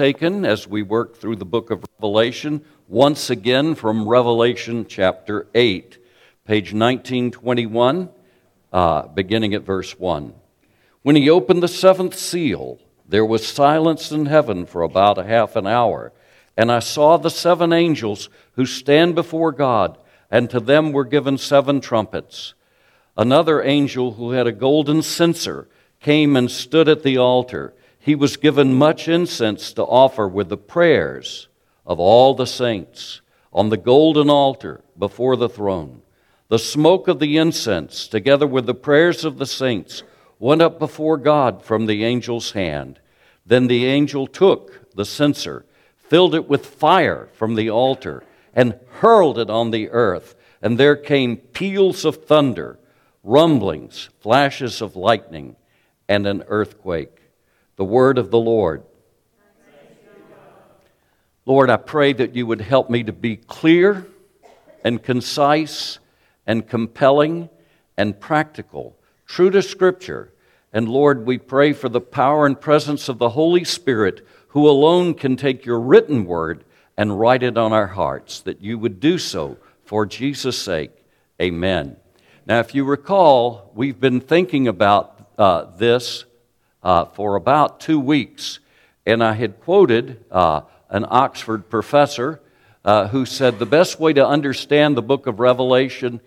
taken 0.00 0.46
as 0.46 0.66
we 0.66 0.80
work 0.80 1.14
through 1.18 1.36
the 1.36 1.44
book 1.44 1.70
of 1.70 1.84
Revelation, 1.98 2.64
once 2.88 3.28
again 3.28 3.74
from 3.74 4.08
Revelation 4.08 4.86
chapter 4.88 5.46
8, 5.54 5.98
page 6.46 6.72
1921, 6.72 8.08
uh, 8.72 9.02
beginning 9.08 9.52
at 9.52 9.60
verse 9.60 9.98
1. 9.98 10.32
When 11.02 11.16
he 11.16 11.28
opened 11.28 11.62
the 11.62 11.68
seventh 11.68 12.14
seal, 12.18 12.78
there 13.06 13.26
was 13.26 13.46
silence 13.46 14.10
in 14.10 14.24
heaven 14.24 14.64
for 14.64 14.80
about 14.80 15.18
a 15.18 15.24
half 15.24 15.54
an 15.54 15.66
hour. 15.66 16.14
And 16.56 16.72
I 16.72 16.78
saw 16.78 17.18
the 17.18 17.28
seven 17.28 17.70
angels 17.70 18.30
who 18.52 18.64
stand 18.64 19.14
before 19.14 19.52
God, 19.52 19.98
and 20.30 20.48
to 20.48 20.60
them 20.60 20.92
were 20.92 21.04
given 21.04 21.36
seven 21.36 21.78
trumpets. 21.82 22.54
Another 23.18 23.62
angel 23.62 24.12
who 24.12 24.30
had 24.30 24.46
a 24.46 24.52
golden 24.52 25.02
censer 25.02 25.68
came 26.00 26.36
and 26.36 26.50
stood 26.50 26.88
at 26.88 27.02
the 27.02 27.18
altar 27.18 27.74
he 28.00 28.14
was 28.14 28.38
given 28.38 28.74
much 28.74 29.08
incense 29.08 29.74
to 29.74 29.84
offer 29.84 30.26
with 30.26 30.48
the 30.48 30.56
prayers 30.56 31.48
of 31.86 32.00
all 32.00 32.34
the 32.34 32.46
saints 32.46 33.20
on 33.52 33.68
the 33.68 33.76
golden 33.76 34.30
altar 34.30 34.82
before 34.98 35.36
the 35.36 35.50
throne. 35.50 36.00
The 36.48 36.58
smoke 36.58 37.08
of 37.08 37.20
the 37.20 37.36
incense, 37.36 38.08
together 38.08 38.46
with 38.46 38.64
the 38.64 38.74
prayers 38.74 39.24
of 39.24 39.36
the 39.36 39.46
saints, 39.46 40.02
went 40.38 40.62
up 40.62 40.78
before 40.78 41.18
God 41.18 41.62
from 41.62 41.86
the 41.86 42.04
angel's 42.04 42.52
hand. 42.52 42.98
Then 43.44 43.66
the 43.66 43.84
angel 43.84 44.26
took 44.26 44.94
the 44.94 45.04
censer, 45.04 45.66
filled 45.98 46.34
it 46.34 46.48
with 46.48 46.64
fire 46.64 47.28
from 47.34 47.54
the 47.54 47.68
altar, 47.68 48.24
and 48.54 48.80
hurled 49.00 49.38
it 49.38 49.50
on 49.50 49.70
the 49.70 49.90
earth. 49.90 50.34
And 50.62 50.78
there 50.78 50.96
came 50.96 51.36
peals 51.36 52.06
of 52.06 52.24
thunder, 52.24 52.78
rumblings, 53.22 54.08
flashes 54.20 54.80
of 54.80 54.96
lightning, 54.96 55.56
and 56.08 56.26
an 56.26 56.44
earthquake 56.48 57.19
the 57.80 57.84
word 57.84 58.18
of 58.18 58.30
the 58.30 58.38
Lord. 58.38 58.82
Lord, 61.46 61.70
I 61.70 61.78
pray 61.78 62.12
that 62.12 62.36
you 62.36 62.46
would 62.46 62.60
help 62.60 62.90
me 62.90 63.04
to 63.04 63.12
be 63.14 63.36
clear 63.36 64.06
and 64.84 65.02
concise 65.02 65.98
and 66.46 66.68
compelling 66.68 67.48
and 67.96 68.20
practical, 68.20 68.98
true 69.24 69.48
to 69.48 69.62
Scripture. 69.62 70.30
And 70.74 70.90
Lord, 70.90 71.24
we 71.24 71.38
pray 71.38 71.72
for 71.72 71.88
the 71.88 72.02
power 72.02 72.44
and 72.44 72.60
presence 72.60 73.08
of 73.08 73.16
the 73.16 73.30
Holy 73.30 73.64
Spirit, 73.64 74.26
who 74.48 74.68
alone 74.68 75.14
can 75.14 75.36
take 75.36 75.64
your 75.64 75.80
written 75.80 76.26
word 76.26 76.64
and 76.98 77.18
write 77.18 77.42
it 77.42 77.56
on 77.56 77.72
our 77.72 77.86
hearts, 77.86 78.40
that 78.40 78.60
you 78.60 78.78
would 78.78 79.00
do 79.00 79.16
so 79.16 79.56
for 79.86 80.04
Jesus' 80.04 80.60
sake. 80.60 80.92
Amen. 81.40 81.96
Now, 82.44 82.58
if 82.58 82.74
you 82.74 82.84
recall, 82.84 83.72
we've 83.74 83.98
been 83.98 84.20
thinking 84.20 84.68
about 84.68 85.30
uh, 85.38 85.64
this 85.78 86.26
uh, 86.82 87.04
for 87.06 87.36
about 87.36 87.80
two 87.80 88.00
weeks. 88.00 88.60
And 89.06 89.22
I 89.22 89.32
had 89.32 89.60
quoted 89.60 90.24
uh, 90.30 90.62
an 90.88 91.06
Oxford 91.08 91.68
professor 91.70 92.40
uh, 92.84 93.08
who 93.08 93.26
said 93.26 93.58
the 93.58 93.66
best 93.66 94.00
way 94.00 94.12
to 94.12 94.26
understand 94.26 94.96
the 94.96 95.02
book 95.02 95.26
of 95.26 95.40
Revelation 95.40 96.20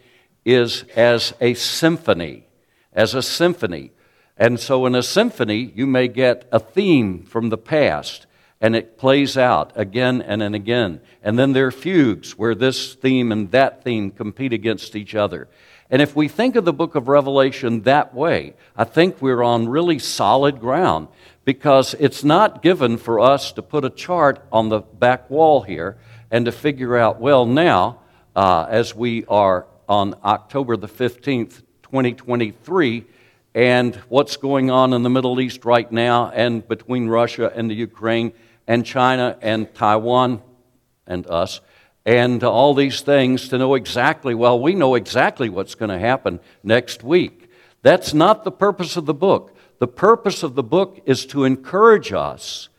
is 0.46 0.84
as 0.96 1.34
a 1.40 1.54
symphony, 1.54 2.46
as 2.92 3.16
a 3.16 3.22
symphony. 3.22 3.92
And 4.38 4.60
so 4.60 4.86
in 4.86 4.96
a 4.96 5.04
symphony, 5.04 5.72
you 5.76 5.86
may 5.86 6.08
get 6.08 6.48
a 6.52 6.60
theme 6.60 7.24
from 7.24 7.50
the 7.50 7.58
past, 7.58 8.26
and 8.60 8.76
it 8.76 8.98
plays 8.98 9.38
out 9.38 9.72
again 9.76 10.22
and, 10.22 10.42
and 10.42 10.56
again. 10.56 11.02
And 11.22 11.38
then 11.38 11.54
there 11.54 11.68
are 11.68 11.72
fugues 11.72 12.38
where 12.38 12.56
this 12.56 12.96
theme 12.96 13.32
and 13.32 13.52
that 13.52 13.84
theme 13.84 14.12
compete 14.12 14.54
against 14.54 14.96
each 14.96 15.16
other. 15.16 15.48
And 15.94 16.02
if 16.02 16.16
we 16.16 16.28
think 16.28 16.56
of 16.56 16.66
the 16.66 16.74
book 16.74 16.96
of 16.96 17.08
Revelation 17.08 17.84
that 17.84 18.16
way, 18.16 18.56
I 18.76 18.84
think 18.84 19.22
we're 19.22 19.44
on 19.44 19.70
really 19.70 20.00
solid 20.00 20.60
ground 20.60 21.08
because 21.46 21.94
it's 22.00 22.24
not 22.24 22.64
given 22.64 22.98
for 22.98 23.20
us 23.20 23.52
to 23.52 23.62
put 23.62 23.86
a 23.86 23.92
chart 23.92 24.44
on 24.52 24.70
the 24.70 24.80
back 24.80 25.30
wall 25.30 25.62
here 25.62 25.98
and 26.32 26.46
to 26.46 26.52
figure 26.52 26.98
out, 26.98 27.22
well, 27.22 27.46
now, 27.46 28.00
uh, 28.36 28.66
as 28.68 28.96
we 28.96 29.24
are 29.26 29.68
on 29.88 30.16
October 30.24 30.78
the 30.78 30.88
15th, 30.88 31.62
2023, 31.84 33.06
and 33.54 33.96
what's 34.10 34.36
going 34.38 34.72
on 34.72 34.94
in 34.94 35.04
the 35.04 35.12
Middle 35.12 35.40
East 35.40 35.64
right 35.64 35.92
now, 35.92 36.32
and 36.32 36.68
between 36.68 37.08
Russia 37.08 37.52
and 37.54 37.70
the 37.70 37.76
Ukraine, 37.76 38.34
and 38.66 38.84
China 38.84 39.38
and 39.44 39.72
Taiwan 39.76 40.42
and 41.06 41.28
us 41.28 41.62
and 42.06 42.44
all 42.44 42.74
these 42.74 43.02
things 43.02 43.50
to 43.50 43.58
know 43.58 43.76
exactly, 43.76 44.36
well, 44.36 44.60
we 44.60 44.76
know 44.76 44.96
exactly 44.96 45.50
what's 45.50 45.76
going 45.76 45.90
to 45.90 46.00
happen 46.00 46.40
next 46.64 47.04
week. 47.04 47.50
That's 47.82 48.14
not 48.14 48.44
the 48.44 48.52
purpose 48.52 48.98
of 48.98 49.06
the 49.06 49.14
book. 49.14 49.56
The 49.80 49.88
purpose 49.88 50.44
of 50.44 50.56
the 50.56 50.64
book 50.64 51.02
is 51.06 51.26
to 51.28 51.44
encourage 51.44 52.12
us 52.14 52.70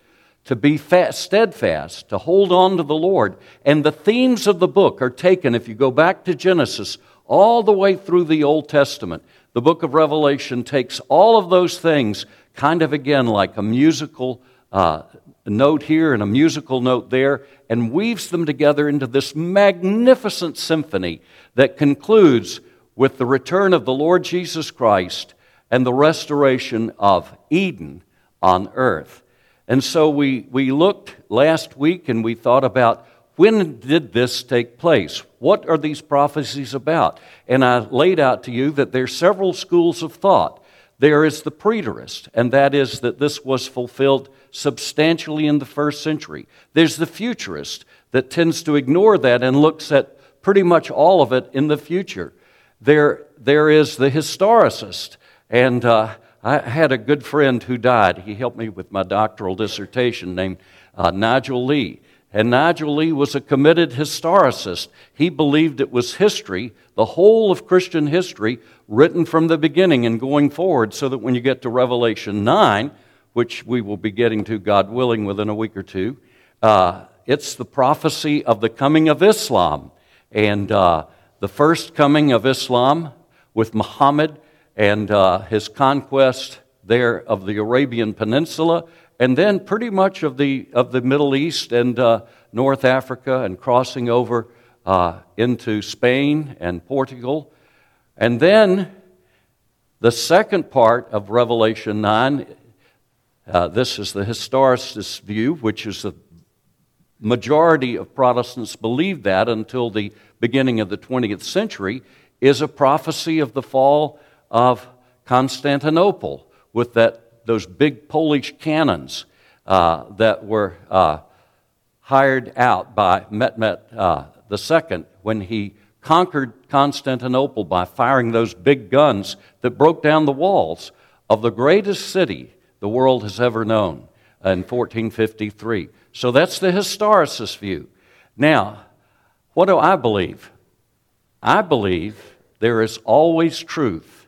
to 0.45 0.57
be 0.57 0.77
fast, 0.77 1.23
steadfast, 1.23 2.11
to 2.11 2.19
hold 2.19 2.53
on 2.53 2.77
to 2.77 2.83
the 2.83 2.95
Lord. 2.95 3.37
And 3.65 3.83
the 3.83 3.93
themes 3.93 4.47
of 4.47 4.59
the 4.59 4.69
book 4.69 5.01
are 5.01 5.11
taken, 5.11 5.55
if 5.55 5.69
you 5.69 5.75
go 5.75 5.91
back 5.91 6.25
to 6.25 6.35
Genesis, 6.35 6.99
all 7.27 7.63
the 7.63 7.73
way 7.73 7.97
through 7.97 8.25
the 8.25 8.45
Old 8.45 8.69
Testament. 8.69 9.25
The 9.55 9.63
book 9.63 9.83
of 9.83 9.95
Revelation 9.95 10.63
takes 10.63 11.01
all 11.09 11.39
of 11.39 11.49
those 11.49 11.79
things, 11.79 12.27
kind 12.55 12.83
of 12.83 12.93
again 12.93 13.27
like 13.27 13.57
a 13.57 13.63
musical 13.63 14.43
uh, 14.71 15.03
note 15.51 15.85
here 15.85 16.15
and 16.15 16.23
a 16.23 16.27
musical 16.27 16.81
note 16.81 17.11
there, 17.11 17.47
and 17.69 17.93
weaves 17.93 18.29
them 18.29 18.47
together 18.47 18.89
into 18.89 19.07
this 19.07 19.35
magnificent 19.35 20.57
symphony 20.57 21.21
that 21.55 21.77
concludes 21.77 22.61
with 22.97 23.19
the 23.19 23.27
return 23.27 23.73
of 23.73 23.85
the 23.85 23.93
Lord 23.93 24.25
Jesus 24.25 24.71
Christ 24.71 25.35
and 25.71 25.85
the 25.85 25.93
restoration 25.93 26.93
of 26.99 27.37
Eden 27.51 28.03
on 28.43 28.71
earth. 28.75 29.23
And 29.67 29.83
so 29.83 30.11
we, 30.11 30.47
we 30.51 30.71
looked 30.71 31.17
last 31.29 31.77
week 31.77 32.09
and 32.09 32.23
we 32.23 32.35
thought 32.35 32.65
about 32.65 33.07
when 33.37 33.81
did 33.81 34.13
this 34.13 34.43
take 34.43 34.79
place? 34.79 35.25
What 35.41 35.69
are 35.69 35.79
these 35.79 36.01
prophecies 36.01 36.75
about? 36.75 37.19
And 37.49 37.65
I 37.65 37.79
laid 37.79 38.21
out 38.21 38.45
to 38.45 38.53
you 38.53 38.71
that 38.73 38.93
there 38.93 39.05
are 39.05 39.09
several 39.09 39.53
schools 39.53 40.03
of 40.03 40.15
thought. 40.15 40.63
There 41.05 41.27
is 41.27 41.43
the 41.43 41.53
preterist, 41.53 42.29
and 42.33 42.51
that 42.53 42.75
is 42.75 43.01
that 43.01 43.19
this 43.19 43.45
was 43.45 43.69
fulfilled 43.69 44.31
substantially 44.51 45.47
in 45.47 45.59
the 45.59 45.67
first 45.67 46.03
century. 46.03 46.49
There's 46.73 46.97
the 46.97 47.05
futurist 47.05 47.85
that 48.13 48.31
tends 48.31 48.63
to 48.63 48.75
ignore 48.75 49.19
that 49.19 49.43
and 49.43 49.55
looks 49.55 49.93
at 49.93 50.19
pretty 50.41 50.63
much 50.63 50.91
all 50.91 51.21
of 51.21 51.31
it 51.31 51.51
in 51.53 51.69
the 51.69 51.77
future. 51.77 52.33
There, 52.81 53.27
there 53.37 53.69
is 53.69 53.99
the 53.99 54.11
historicist, 54.11 55.19
and 55.51 55.85
uh, 55.85 56.15
I 56.43 56.61
had 56.61 56.91
a 56.91 56.97
good 56.97 57.23
friend 57.23 57.63
who 57.63 57.77
died. 57.77 58.21
He 58.21 58.35
helped 58.35 58.57
me 58.57 58.71
with 58.71 58.91
my 58.91 59.03
doctoral 59.03 59.57
dissertation 59.57 60.35
named 60.35 60.57
uh, 60.95 61.11
Nigel 61.11 61.67
Lee. 61.67 62.01
And 62.35 62.51
Nigel 62.51 62.97
Lee 62.97 63.13
was 63.13 63.37
a 63.37 63.41
committed 63.41 63.93
historicist. 63.93 64.89
He 65.15 65.29
believed 65.29 65.81
it 65.81 65.93
was 65.93 66.17
history, 66.17 66.73
the 66.97 67.05
whole 67.05 67.53
of 67.53 67.65
Christian 67.65 68.09
history, 68.09 68.59
written 68.89 69.25
from 69.25 69.47
the 69.47 69.57
beginning 69.57 70.05
and 70.05 70.19
going 70.19 70.51
forward, 70.51 70.93
so 70.93 71.09
that 71.09 71.19
when 71.19 71.37
you 71.37 71.41
get 71.41 71.63
to 71.63 71.69
Revelation 71.69 72.43
9, 72.43 72.91
which 73.35 73.65
we 73.65 73.81
will 73.81 73.97
be 73.97 74.11
getting 74.11 74.43
to, 74.45 74.59
God 74.59 74.91
willing, 74.91 75.25
within 75.25 75.49
a 75.49 75.55
week 75.55 75.77
or 75.77 75.83
two. 75.85 76.17
Uh, 76.61 77.05
it's 77.25 77.55
the 77.55 77.65
prophecy 77.65 78.45
of 78.45 78.61
the 78.61 78.69
coming 78.69 79.09
of 79.09 79.23
Islam 79.23 79.93
and 80.33 80.73
uh, 80.73 81.07
the 81.39 81.49
first 81.49 81.95
coming 81.95 82.33
of 82.33 82.45
Islam 82.47 83.13
with 83.55 83.75
Muhammad 83.75 84.41
and 84.77 85.11
uh, 85.11 85.39
his 85.43 85.69
conquest 85.69 86.61
there 86.83 87.23
of 87.23 87.47
the 87.47 87.57
Arabian 87.57 88.13
Peninsula, 88.13 88.85
and 89.19 89.39
then 89.39 89.61
pretty 89.61 89.91
much 89.91 90.23
of 90.23 90.37
the, 90.37 90.69
of 90.73 90.93
the 90.93 91.01
Middle 91.01 91.35
East 91.35 91.73
and 91.73 91.99
uh, 91.99 92.23
North 92.53 92.85
Africa 92.85 93.43
and 93.43 93.59
crossing 93.59 94.09
over 94.09 94.49
uh, 94.85 95.21
into 95.37 95.83
Spain 95.83 96.57
and 96.61 96.85
Portugal. 96.85 97.53
And 98.17 98.41
then 98.41 98.95
the 100.01 100.13
second 100.13 100.71
part 100.71 101.09
of 101.11 101.31
Revelation 101.31 102.01
9 102.01 102.47
uh, 103.47 103.69
this 103.69 103.99
is 103.99 104.15
the 104.15 104.25
historicist 104.25 105.21
view, 105.21 105.55
which 105.57 105.87
is 105.87 106.03
the 106.03 106.15
majority 107.21 107.97
of 107.97 108.15
Protestants 108.15 108.75
believe 108.75 109.23
that 109.25 109.51
until 109.51 109.91
the 109.91 110.13
beginning 110.41 110.81
of 110.81 110.89
the 110.89 110.97
20th 110.97 111.43
century, 111.43 112.03
is 112.41 112.63
a 112.63 112.69
prophecy 112.69 113.41
of 113.41 113.53
the 113.53 113.63
fall 113.63 114.19
of 114.51 114.87
Constantinople 115.27 116.47
with 116.73 116.95
that, 116.95 117.24
those 117.47 117.67
big 117.67 118.09
Polish 118.09 118.55
cannons 118.59 119.27
uh, 119.67 120.05
that 120.17 120.45
were 120.45 120.77
uh, 120.91 121.19
hired 122.01 122.53
out 122.57 122.95
by 122.95 123.21
Mehmet 123.31 123.81
uh, 123.97 124.27
II 124.51 125.05
when 125.23 125.41
he 125.41 125.75
conquered 126.01 126.53
Constantinople 126.69 127.65
by 127.65 127.85
firing 127.85 128.33
those 128.33 128.53
big 128.53 128.91
guns 128.91 129.37
that 129.63 129.79
broke 129.79 130.03
down 130.03 130.27
the 130.27 130.33
walls 130.33 130.93
of 131.31 131.41
the 131.41 131.51
greatest 131.51 132.11
city 132.11 132.53
the 132.81 132.89
world 132.89 133.23
has 133.23 133.41
ever 133.41 133.65
known 133.65 134.09
in 134.45 134.63
1453. 134.63 135.89
So 136.13 136.31
that's 136.31 136.59
the 136.59 136.71
historicist 136.71 137.59
view. 137.59 137.89
Now, 138.37 138.85
what 139.55 139.67
do 139.67 139.79
I 139.79 139.97
believe? 139.97 140.51
I 141.43 141.63
believe 141.63 142.35
there 142.59 142.83
is 142.83 142.99
always 142.99 143.59
truth 143.59 144.27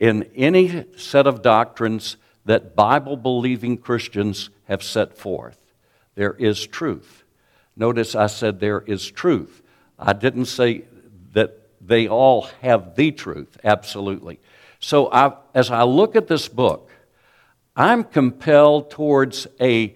in 0.00 0.24
any 0.34 0.84
set 0.96 1.26
of 1.26 1.42
doctrines 1.42 2.16
that 2.46 2.74
Bible 2.74 3.16
believing 3.16 3.76
Christians 3.76 4.50
have 4.64 4.82
set 4.82 5.16
forth. 5.16 5.58
There 6.14 6.32
is 6.32 6.66
truth. 6.66 7.24
Notice 7.76 8.14
I 8.14 8.28
said 8.28 8.58
there 8.58 8.80
is 8.80 9.10
truth. 9.10 9.62
I 9.98 10.14
didn't 10.14 10.46
say 10.46 10.84
that 11.32 11.58
they 11.80 12.08
all 12.08 12.48
have 12.62 12.96
the 12.96 13.10
truth, 13.12 13.58
absolutely. 13.62 14.40
So 14.80 15.10
I, 15.12 15.34
as 15.54 15.70
I 15.70 15.82
look 15.82 16.16
at 16.16 16.28
this 16.28 16.48
book, 16.48 16.90
I'm 17.76 18.04
compelled 18.04 18.90
towards 18.90 19.46
a 19.60 19.94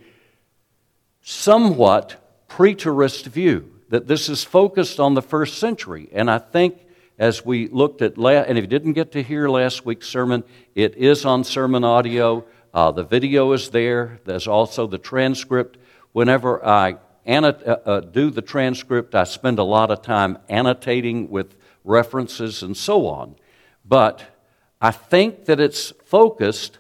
somewhat 1.23 2.17
preterist 2.49 3.27
view 3.27 3.73
that 3.89 4.07
this 4.07 4.29
is 4.29 4.45
focused 4.45 5.01
on 5.01 5.15
the 5.15 5.23
first 5.23 5.59
century. 5.59 6.09
And 6.13 6.31
I 6.31 6.39
think 6.39 6.79
as 7.21 7.45
we 7.45 7.69
looked 7.69 8.01
at, 8.01 8.17
la- 8.17 8.31
and 8.31 8.57
if 8.57 8.63
you 8.63 8.69
didn't 8.69 8.95
get 8.95 9.13
to 9.13 9.23
hear 9.23 9.47
last 9.47 9.85
week's 9.85 10.09
sermon, 10.09 10.43
it 10.75 10.97
is 10.97 11.27
on 11.27 11.45
sermon 11.45 11.85
audio. 11.85 12.47
Uh, 12.73 12.91
the 12.91 13.05
video 13.05 13.53
is 13.53 13.69
there. 13.69 14.19
There's 14.25 14.49
also 14.49 14.87
the 14.87 14.97
transcript. 14.97 15.77
Whenever 16.13 16.65
I 16.67 16.97
annot- 17.27 17.63
uh, 17.67 17.79
uh, 17.85 18.01
do 18.01 18.31
the 18.31 18.41
transcript, 18.41 19.15
I 19.15 19.25
spend 19.25 19.59
a 19.59 19.63
lot 19.65 19.91
of 19.91 20.01
time 20.01 20.39
annotating 20.49 21.29
with 21.29 21.57
references 21.85 22.63
and 22.63 22.75
so 22.75 23.07
on. 23.07 23.37
But 23.85 24.25
I 24.81 24.91
think 24.91 25.45
that 25.45 25.61
it's 25.61 25.93
focused 26.07 26.79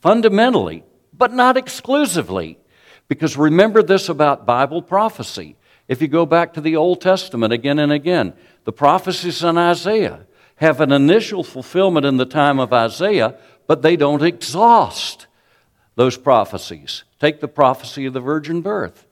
fundamentally, 0.00 0.82
but 1.12 1.34
not 1.34 1.58
exclusively. 1.58 2.58
Because 3.06 3.36
remember 3.36 3.82
this 3.82 4.08
about 4.08 4.46
Bible 4.46 4.80
prophecy. 4.80 5.56
If 5.90 6.00
you 6.00 6.06
go 6.06 6.24
back 6.24 6.54
to 6.54 6.60
the 6.60 6.76
Old 6.76 7.00
Testament 7.00 7.52
again 7.52 7.80
and 7.80 7.90
again, 7.90 8.34
the 8.62 8.72
prophecies 8.72 9.42
in 9.42 9.58
Isaiah 9.58 10.20
have 10.54 10.80
an 10.80 10.92
initial 10.92 11.42
fulfillment 11.42 12.06
in 12.06 12.16
the 12.16 12.24
time 12.24 12.60
of 12.60 12.72
Isaiah, 12.72 13.34
but 13.66 13.82
they 13.82 13.96
don't 13.96 14.22
exhaust 14.22 15.26
those 15.96 16.16
prophecies. 16.16 17.02
Take 17.18 17.40
the 17.40 17.48
prophecy 17.48 18.06
of 18.06 18.12
the 18.12 18.20
virgin 18.20 18.60
birth. 18.60 19.04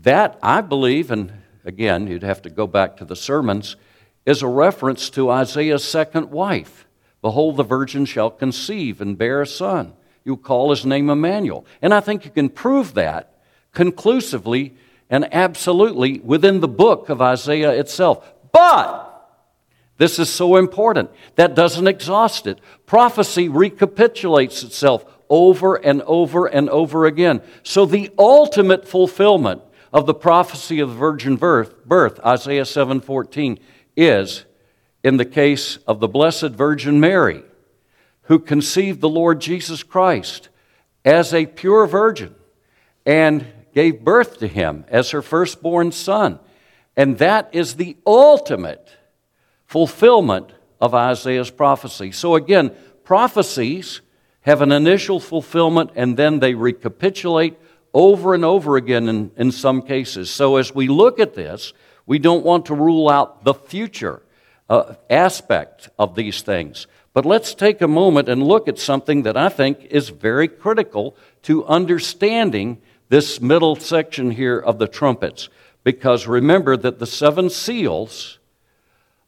That, 0.00 0.38
I 0.42 0.62
believe, 0.62 1.10
and 1.10 1.30
again, 1.62 2.06
you'd 2.06 2.22
have 2.22 2.40
to 2.42 2.50
go 2.50 2.66
back 2.66 2.96
to 2.96 3.04
the 3.04 3.14
sermons, 3.14 3.76
is 4.24 4.40
a 4.40 4.48
reference 4.48 5.10
to 5.10 5.28
Isaiah's 5.28 5.84
second 5.84 6.30
wife. 6.30 6.86
Behold, 7.20 7.58
the 7.58 7.64
virgin 7.64 8.06
shall 8.06 8.30
conceive 8.30 9.02
and 9.02 9.18
bear 9.18 9.42
a 9.42 9.46
son. 9.46 9.92
You'll 10.24 10.38
call 10.38 10.70
his 10.70 10.86
name 10.86 11.10
Emmanuel. 11.10 11.66
And 11.82 11.92
I 11.92 12.00
think 12.00 12.24
you 12.24 12.30
can 12.30 12.48
prove 12.48 12.94
that 12.94 13.34
conclusively 13.72 14.74
and 15.08 15.32
absolutely 15.32 16.20
within 16.20 16.60
the 16.60 16.68
book 16.68 17.08
of 17.08 17.22
Isaiah 17.22 17.72
itself. 17.72 18.32
But 18.52 19.06
this 19.98 20.18
is 20.18 20.30
so 20.30 20.56
important. 20.56 21.10
That 21.36 21.54
doesn't 21.54 21.86
exhaust 21.86 22.46
it. 22.46 22.60
Prophecy 22.84 23.48
recapitulates 23.48 24.62
itself 24.62 25.04
over 25.28 25.76
and 25.76 26.02
over 26.02 26.46
and 26.46 26.68
over 26.68 27.06
again. 27.06 27.42
So 27.62 27.86
the 27.86 28.10
ultimate 28.18 28.86
fulfillment 28.86 29.62
of 29.92 30.06
the 30.06 30.14
prophecy 30.14 30.80
of 30.80 30.90
the 30.90 30.94
virgin 30.96 31.36
birth, 31.36 31.84
birth 31.86 32.20
Isaiah 32.24 32.64
7:14 32.64 33.58
is 33.96 34.44
in 35.02 35.16
the 35.16 35.24
case 35.24 35.78
of 35.86 36.00
the 36.00 36.08
Blessed 36.08 36.50
Virgin 36.50 37.00
Mary, 37.00 37.42
who 38.22 38.38
conceived 38.38 39.00
the 39.00 39.08
Lord 39.08 39.40
Jesus 39.40 39.82
Christ 39.82 40.48
as 41.04 41.32
a 41.32 41.46
pure 41.46 41.86
virgin 41.86 42.34
and 43.06 43.46
gave 43.76 44.02
birth 44.02 44.38
to 44.38 44.46
him 44.46 44.86
as 44.88 45.10
her 45.10 45.20
firstborn 45.20 45.92
son. 45.92 46.38
And 46.96 47.18
that 47.18 47.50
is 47.52 47.76
the 47.76 47.94
ultimate 48.06 48.90
fulfillment 49.66 50.50
of 50.80 50.94
Isaiah's 50.94 51.50
prophecy. 51.50 52.10
So, 52.10 52.36
again, 52.36 52.74
prophecies 53.04 54.00
have 54.40 54.62
an 54.62 54.72
initial 54.72 55.20
fulfillment 55.20 55.90
and 55.94 56.16
then 56.16 56.40
they 56.40 56.54
recapitulate 56.54 57.58
over 57.92 58.32
and 58.32 58.46
over 58.46 58.78
again 58.78 59.10
in, 59.10 59.30
in 59.36 59.52
some 59.52 59.82
cases. 59.82 60.30
So, 60.30 60.56
as 60.56 60.74
we 60.74 60.88
look 60.88 61.20
at 61.20 61.34
this, 61.34 61.74
we 62.06 62.18
don't 62.18 62.46
want 62.46 62.64
to 62.66 62.74
rule 62.74 63.10
out 63.10 63.44
the 63.44 63.52
future 63.52 64.22
uh, 64.70 64.94
aspect 65.10 65.90
of 65.98 66.14
these 66.14 66.40
things. 66.40 66.86
But 67.12 67.26
let's 67.26 67.54
take 67.54 67.82
a 67.82 67.88
moment 67.88 68.30
and 68.30 68.42
look 68.42 68.68
at 68.68 68.78
something 68.78 69.24
that 69.24 69.36
I 69.36 69.50
think 69.50 69.84
is 69.90 70.08
very 70.08 70.48
critical 70.48 71.14
to 71.42 71.66
understanding 71.66 72.80
this 73.08 73.40
middle 73.40 73.76
section 73.76 74.30
here 74.30 74.58
of 74.58 74.78
the 74.78 74.88
trumpets. 74.88 75.48
Because 75.84 76.26
remember 76.26 76.76
that 76.76 76.98
the 76.98 77.06
seven 77.06 77.48
seals 77.48 78.38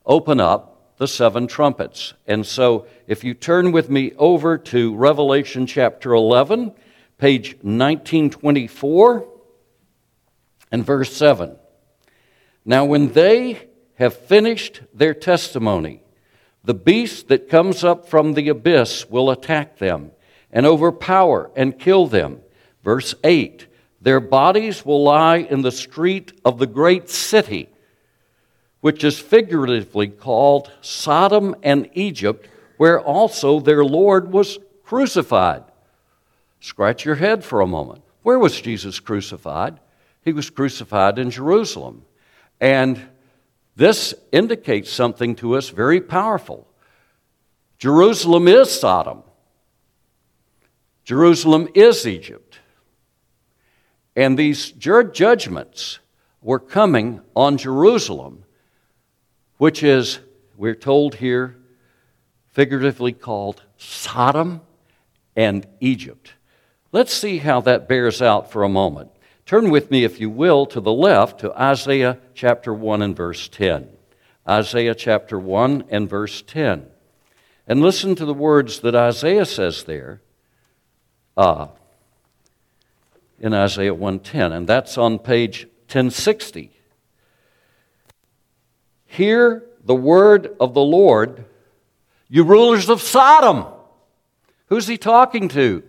open 0.04 0.40
up 0.40 0.96
the 0.98 1.06
seven 1.06 1.46
trumpets. 1.46 2.14
And 2.26 2.44
so 2.44 2.86
if 3.06 3.22
you 3.22 3.34
turn 3.34 3.72
with 3.72 3.88
me 3.88 4.12
over 4.18 4.58
to 4.58 4.96
Revelation 4.96 5.66
chapter 5.66 6.12
11, 6.12 6.72
page 7.18 7.52
1924, 7.62 9.28
and 10.70 10.84
verse 10.84 11.16
7. 11.16 11.56
Now, 12.64 12.84
when 12.84 13.12
they 13.12 13.68
have 13.94 14.14
finished 14.14 14.82
their 14.92 15.14
testimony, 15.14 16.02
the 16.64 16.74
beast 16.74 17.28
that 17.28 17.48
comes 17.48 17.82
up 17.84 18.08
from 18.08 18.34
the 18.34 18.48
abyss 18.48 19.08
will 19.08 19.30
attack 19.30 19.78
them 19.78 20.10
and 20.52 20.66
overpower 20.66 21.50
and 21.56 21.78
kill 21.78 22.06
them. 22.06 22.40
Verse 22.82 23.14
8 23.24 23.66
Their 24.00 24.20
bodies 24.20 24.84
will 24.84 25.02
lie 25.02 25.38
in 25.38 25.62
the 25.62 25.72
street 25.72 26.32
of 26.44 26.58
the 26.58 26.66
great 26.66 27.10
city, 27.10 27.68
which 28.80 29.02
is 29.02 29.18
figuratively 29.18 30.08
called 30.08 30.70
Sodom 30.80 31.56
and 31.62 31.90
Egypt, 31.94 32.48
where 32.76 33.00
also 33.00 33.58
their 33.58 33.84
Lord 33.84 34.32
was 34.32 34.58
crucified. 34.84 35.64
Scratch 36.60 37.04
your 37.04 37.16
head 37.16 37.44
for 37.44 37.60
a 37.60 37.66
moment. 37.66 38.02
Where 38.22 38.38
was 38.38 38.60
Jesus 38.60 39.00
crucified? 39.00 39.80
He 40.24 40.32
was 40.32 40.50
crucified 40.50 41.18
in 41.18 41.30
Jerusalem. 41.30 42.04
And 42.60 43.00
this 43.76 44.14
indicates 44.32 44.90
something 44.90 45.36
to 45.36 45.56
us 45.56 45.68
very 45.70 46.00
powerful. 46.00 46.68
Jerusalem 47.78 48.48
is 48.48 48.70
Sodom. 48.70 49.22
Jerusalem 51.04 51.68
is 51.74 52.06
Egypt. 52.06 52.47
And 54.16 54.38
these 54.38 54.72
judgments 54.72 55.98
were 56.42 56.58
coming 56.58 57.20
on 57.36 57.56
Jerusalem, 57.56 58.44
which 59.58 59.82
is, 59.82 60.20
we're 60.56 60.74
told 60.74 61.16
here, 61.16 61.56
figuratively 62.52 63.12
called 63.12 63.62
Sodom 63.76 64.60
and 65.36 65.66
Egypt. 65.80 66.32
Let's 66.90 67.12
see 67.12 67.38
how 67.38 67.60
that 67.62 67.88
bears 67.88 68.22
out 68.22 68.50
for 68.50 68.64
a 68.64 68.68
moment. 68.68 69.10
Turn 69.46 69.70
with 69.70 69.90
me, 69.90 70.04
if 70.04 70.20
you 70.20 70.28
will, 70.28 70.66
to 70.66 70.80
the 70.80 70.92
left 70.92 71.40
to 71.40 71.52
Isaiah 71.52 72.18
chapter 72.34 72.74
1 72.74 73.02
and 73.02 73.16
verse 73.16 73.48
10. 73.48 73.88
Isaiah 74.48 74.94
chapter 74.94 75.38
1 75.38 75.84
and 75.90 76.08
verse 76.08 76.42
10. 76.42 76.86
And 77.66 77.80
listen 77.80 78.14
to 78.14 78.24
the 78.24 78.34
words 78.34 78.80
that 78.80 78.94
Isaiah 78.94 79.44
says 79.44 79.84
there 79.84 80.22
uh, 81.36 81.68
in 83.40 83.54
Isaiah 83.54 83.94
110, 83.94 84.52
and 84.52 84.66
that's 84.66 84.98
on 84.98 85.18
page 85.18 85.64
1060. 85.86 86.72
Hear 89.06 89.64
the 89.84 89.94
word 89.94 90.54
of 90.60 90.74
the 90.74 90.82
Lord, 90.82 91.44
you 92.28 92.44
rulers 92.44 92.88
of 92.88 93.00
Sodom. 93.00 93.66
Who's 94.66 94.86
he 94.86 94.98
talking 94.98 95.48
to? 95.48 95.82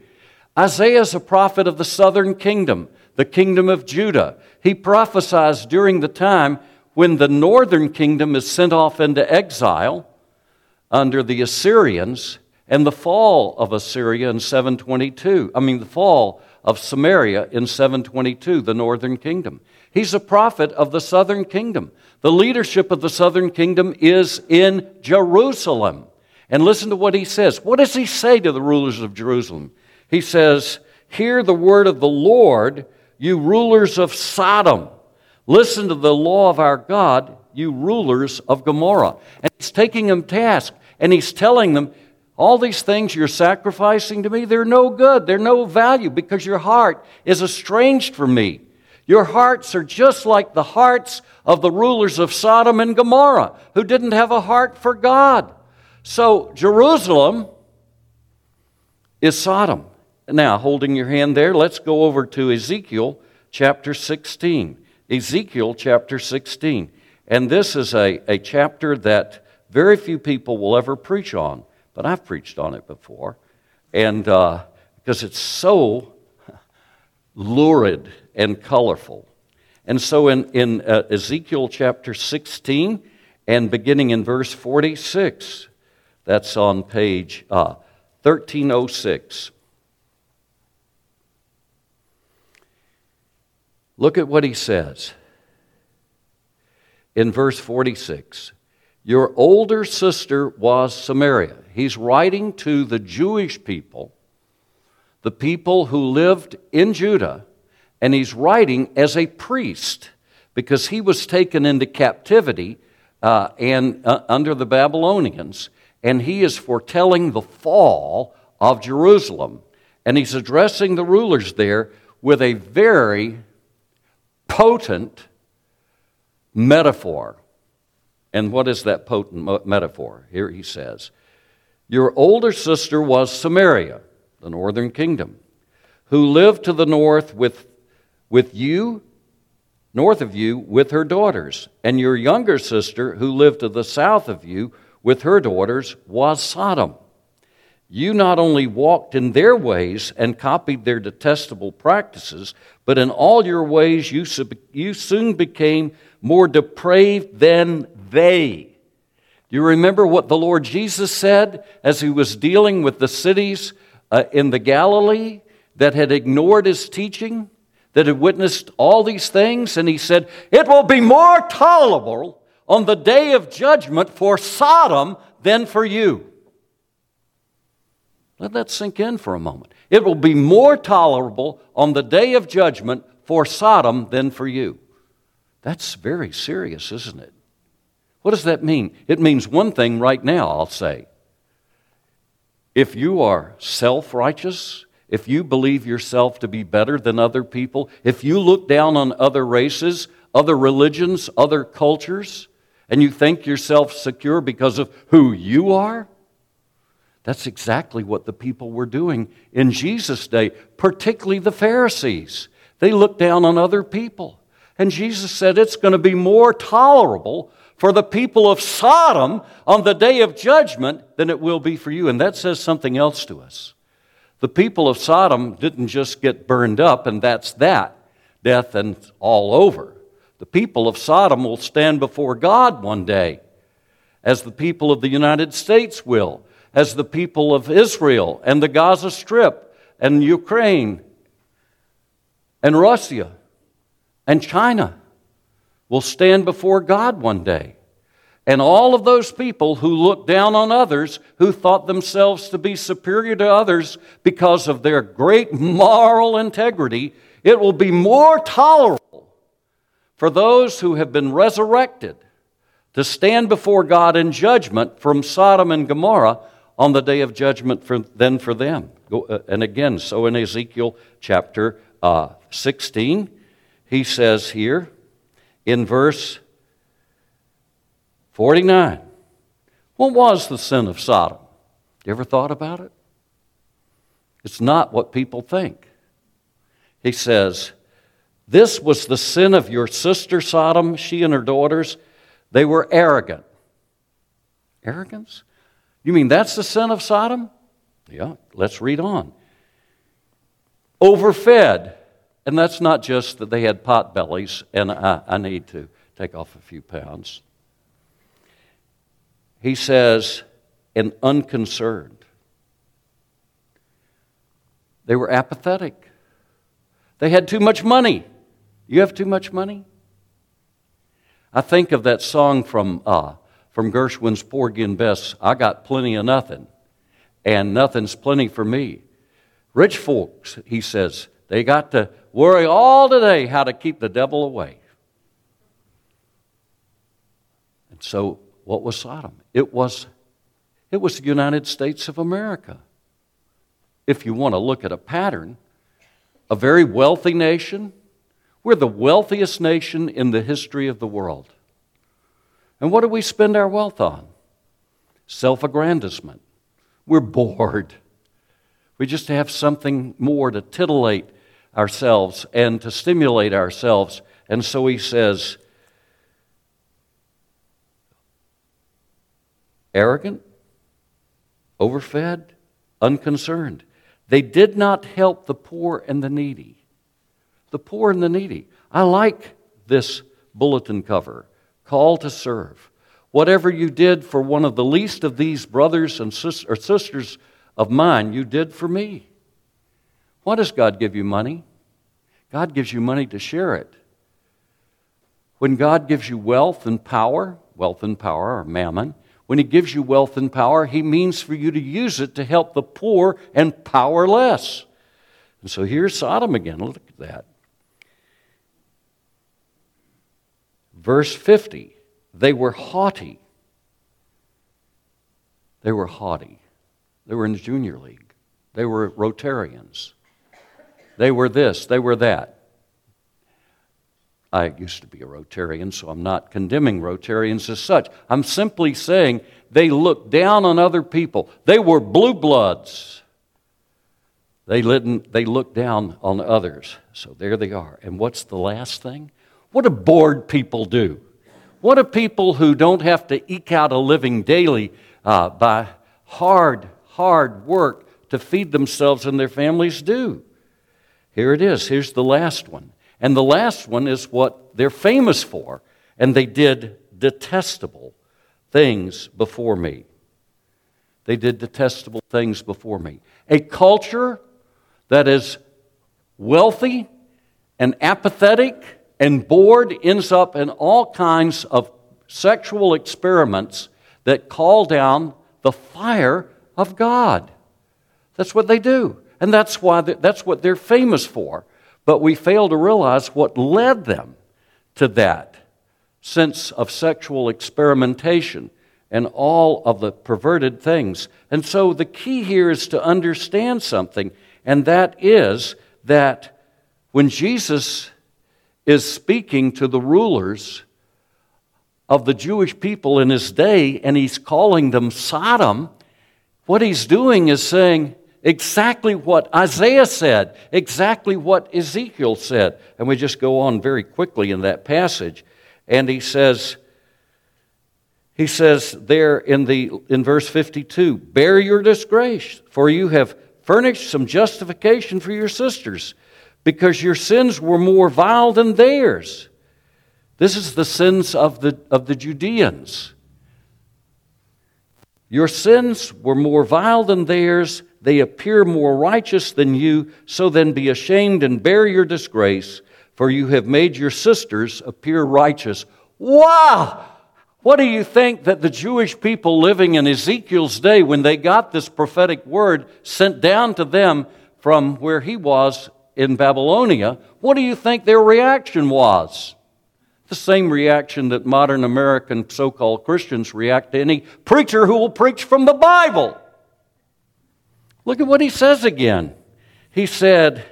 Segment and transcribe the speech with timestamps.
[0.58, 2.90] Isaiah is a prophet of the southern kingdom
[3.20, 4.38] the kingdom of Judah.
[4.64, 6.58] He prophesies during the time
[6.94, 10.08] when the northern kingdom is sent off into exile
[10.90, 15.52] under the Assyrians and the fall of Assyria in 722.
[15.54, 19.62] I mean, the fall of Samaria in 722, the northern kingdom.
[19.92, 21.92] He's a prophet of the southern kingdom.
[22.22, 26.06] The leadership of the southern kingdom is in Jerusalem.
[26.50, 27.64] And listen to what he says.
[27.64, 29.72] What does he say to the rulers of Jerusalem?
[30.10, 32.86] He says, Hear the word of the Lord
[33.20, 34.88] you rulers of Sodom.
[35.46, 39.18] Listen to the law of our God, you rulers of Gomorrah.
[39.44, 41.94] And he's taking them task, and he's telling them,
[42.40, 45.28] all these things you're sacrificing to me, they're no good.
[45.28, 48.62] They're no value because your heart is estranged from me.
[49.06, 53.84] Your hearts are just like the hearts of the rulers of Sodom and Gomorrah who
[53.84, 55.54] didn't have a heart for God.
[56.04, 57.48] So, Jerusalem
[59.20, 59.88] is Sodom.
[60.26, 63.20] now, holding your hand there, let's go over to Ezekiel
[63.52, 64.78] chapter 16.
[65.10, 66.90] Ezekiel chapter 16.
[67.28, 72.06] And this is a, a chapter that very few people will ever preach on, but
[72.06, 73.38] I've preached on it before.
[73.94, 74.66] And uh,
[74.98, 76.14] because it's so
[77.36, 79.28] lurid and colorful.
[79.86, 83.02] And so in, in uh, Ezekiel chapter 16
[83.48, 85.68] and beginning in verse 46,
[86.26, 87.76] that's on page uh,
[88.22, 89.52] 1306.
[93.98, 95.14] Look at what he says
[97.16, 98.52] in verse 46.
[99.10, 101.56] Your older sister was Samaria.
[101.74, 104.14] He's writing to the Jewish people,
[105.24, 107.48] the people who lived in Judah,
[108.00, 110.12] and he's writing as a priest
[110.54, 112.78] because he was taken into captivity
[113.24, 115.72] uh, and uh, under the Babylonians,
[116.04, 119.64] and he is foretelling the fall of Jerusalem.
[120.06, 121.90] And he's addressing the rulers there
[122.22, 123.40] with a very
[124.48, 125.30] potent
[126.54, 127.38] metaphor.
[128.32, 130.28] And what is that potent metaphor?
[130.32, 131.12] Here he says,
[131.88, 134.02] Your older sister was Samaria,
[134.40, 135.40] the northern kingdom,
[136.06, 137.68] who lived to the north with,
[138.30, 139.02] with you,
[139.94, 141.70] north of you, with her daughters.
[141.84, 146.42] And your younger sister, who lived to the south of you, with her daughters, was
[146.42, 146.96] Sodom.
[147.92, 152.54] You not only walked in their ways and copied their detestable practices,
[152.86, 154.26] but in all your ways you,
[154.72, 158.76] you soon became more depraved than they.
[159.50, 163.74] Do you remember what the Lord Jesus said as he was dealing with the cities
[164.12, 165.42] uh, in the Galilee
[165.76, 167.50] that had ignored his teaching,
[167.94, 169.76] that had witnessed all these things?
[169.76, 175.18] And he said, It will be more tolerable on the day of judgment for Sodom
[175.42, 176.32] than for you.
[178.38, 179.74] Let that sink in for a moment.
[179.90, 184.80] It will be more tolerable on the day of judgment for Sodom than for you.
[185.62, 187.34] That's very serious, isn't it?
[188.22, 188.96] What does that mean?
[189.08, 191.08] It means one thing right now, I'll say.
[192.76, 197.90] If you are self righteous, if you believe yourself to be better than other people,
[198.04, 202.48] if you look down on other races, other religions, other cultures,
[202.90, 206.08] and you think yourself secure because of who you are,
[207.24, 212.48] that's exactly what the people were doing in Jesus' day, particularly the Pharisees.
[212.80, 214.40] They looked down on other people.
[214.78, 219.84] And Jesus said it's going to be more tolerable for the people of Sodom on
[219.84, 222.08] the day of judgment than it will be for you.
[222.08, 223.74] And that says something else to us.
[224.42, 227.96] The people of Sodom didn't just get burned up, and that's that
[228.44, 229.96] death and all over.
[230.38, 233.40] The people of Sodom will stand before God one day,
[234.24, 236.44] as the people of the United States will
[236.74, 241.02] as the people of Israel and the Gaza Strip and Ukraine
[242.62, 243.36] and Russia
[244.28, 244.99] and China
[245.90, 247.76] will stand before God one day.
[248.46, 252.76] And all of those people who looked down on others, who thought themselves to be
[252.76, 259.36] superior to others because of their great moral integrity, it will be more tolerable
[260.16, 262.16] for those who have been resurrected
[262.94, 266.40] to stand before God in judgment from Sodom and Gomorrah
[266.78, 268.92] on the day of judgment for, than for them.
[269.12, 273.30] Uh, and again, so in Ezekiel chapter uh, 16,
[273.86, 274.90] he says here
[275.72, 276.40] in verse
[278.34, 279.02] 49,
[279.96, 281.40] what was the sin of Sodom?
[282.06, 282.92] You ever thought about it?
[284.44, 285.88] It's not what people think.
[287.04, 287.74] He says,
[288.48, 291.98] This was the sin of your sister Sodom, she and her daughters.
[292.52, 293.44] They were arrogant.
[294.84, 295.44] Arrogance?
[296.04, 297.50] You mean that's the sin of Sodom?
[298.10, 299.34] Yeah, let's read on.
[301.02, 301.96] Overfed.
[302.46, 306.34] And that's not just that they had pot bellies, and I, I need to take
[306.34, 307.42] off a few pounds.
[309.62, 310.44] He says,
[310.96, 312.26] and unconcerned.
[315.06, 316.10] They were apathetic.
[317.20, 318.26] They had too much money.
[318.88, 319.86] You have too much money?
[321.54, 323.34] I think of that song from uh,
[323.80, 326.68] from Gershwin's Porgy and Bess, I got plenty of nothing,
[327.46, 329.04] and nothing's plenty for me.
[329.74, 334.44] Rich folks, he says, they got to worry all today how to keep the devil
[334.44, 334.78] away.
[337.92, 339.42] And so, what was Sodom?
[339.54, 340.08] It was,
[340.92, 342.78] it was the United States of America.
[344.08, 345.58] If you want to look at a pattern,
[346.50, 347.94] a very wealthy nation,
[348.64, 351.50] we're the wealthiest nation in the history of the world.
[352.80, 354.28] And what do we spend our wealth on?
[355.28, 356.42] Self aggrandizement.
[357.06, 357.96] We're bored.
[358.98, 361.30] We just have something more to titillate
[361.76, 364.22] ourselves and to stimulate ourselves.
[364.48, 365.58] And so he says,
[369.94, 370.42] arrogant,
[371.80, 372.54] overfed,
[373.02, 373.84] unconcerned.
[374.28, 376.78] They did not help the poor and the needy.
[377.72, 378.68] The poor and the needy.
[378.92, 379.56] I like
[379.88, 380.22] this
[380.54, 381.46] bulletin cover
[381.90, 382.92] call to serve.
[383.32, 387.40] Whatever you did for one of the least of these brothers and sis- or sisters
[387.76, 389.28] of mine, you did for me.
[390.44, 391.64] Why does God give you money?
[392.52, 393.94] God gives you money to share it.
[395.60, 399.14] When God gives you wealth and power, wealth and power or mammon,
[399.46, 402.44] when He gives you wealth and power, He means for you to use it to
[402.44, 404.86] help the poor and powerless.
[405.62, 406.80] And so here's Sodom again.
[406.80, 407.46] Look at that.
[410.94, 411.96] Verse 50
[412.34, 413.40] they were haughty.
[415.82, 416.60] They were haughty.
[417.26, 418.34] They were in the junior league.
[418.74, 420.14] They were Rotarians.
[421.20, 422.60] They were this, they were that.
[424.54, 428.08] I used to be a Rotarian, so I'm not condemning Rotarians as such.
[428.30, 431.50] I'm simply saying they looked down on other people.
[431.66, 433.22] They were blue bloods.
[434.66, 436.96] They, they looked down on others.
[437.12, 438.00] So there they are.
[438.02, 439.30] And what's the last thing?
[439.74, 441.20] What do bored people do?
[441.82, 444.94] What do people who don't have to eke out a living daily
[445.26, 445.90] uh, by
[446.24, 450.44] hard, hard work to feed themselves and their families do?
[451.40, 451.88] Here it is.
[451.88, 452.92] Here's the last one.
[453.22, 455.82] And the last one is what they're famous for.
[456.18, 458.14] And they did detestable
[458.72, 460.04] things before me.
[461.24, 463.22] They did detestable things before me.
[463.48, 464.42] A culture
[465.08, 465.60] that is
[466.38, 467.08] wealthy
[467.80, 468.84] and apathetic
[469.18, 471.90] and bored ends up in all kinds of
[472.28, 473.88] sexual experiments
[474.26, 477.50] that call down the fire of God.
[478.36, 479.22] That's what they do.
[479.40, 481.66] And that's, why that's what they're famous for.
[482.06, 484.36] But we fail to realize what led them
[484.96, 485.56] to that
[486.22, 488.70] sense of sexual experimentation
[489.12, 491.28] and all of the perverted things.
[491.50, 494.32] And so the key here is to understand something,
[494.66, 496.60] and that is that
[497.12, 498.12] when Jesus
[498.86, 500.84] is speaking to the rulers
[502.08, 505.90] of the Jewish people in his day, and he's calling them Sodom,
[506.66, 512.80] what he's doing is saying, exactly what Isaiah said, exactly what Ezekiel said.
[512.98, 515.44] And we just go on very quickly in that passage.
[515.88, 516.78] And he says,
[518.34, 524.10] he says there in, the, in verse 52 Bear your disgrace, for you have furnished
[524.10, 526.16] some justification for your sisters,
[526.64, 529.50] because your sins were more vile than theirs.
[530.38, 533.14] This is the sins of the, of the Judeans.
[535.28, 540.74] Your sins were more vile than theirs they appear more righteous than you, so then
[540.74, 542.82] be ashamed and bear your disgrace,
[543.16, 545.86] for you have made your sisters appear righteous.
[546.18, 547.06] Wow!
[547.62, 551.72] What do you think that the Jewish people living in Ezekiel's day, when they got
[551.72, 554.28] this prophetic word sent down to them
[554.60, 559.56] from where he was in Babylonia, what do you think their reaction was?
[560.28, 565.10] The same reaction that modern American so called Christians react to any preacher who will
[565.10, 566.38] preach from the Bible.
[568.06, 569.36] Look at what he says again.
[569.92, 570.64] He said,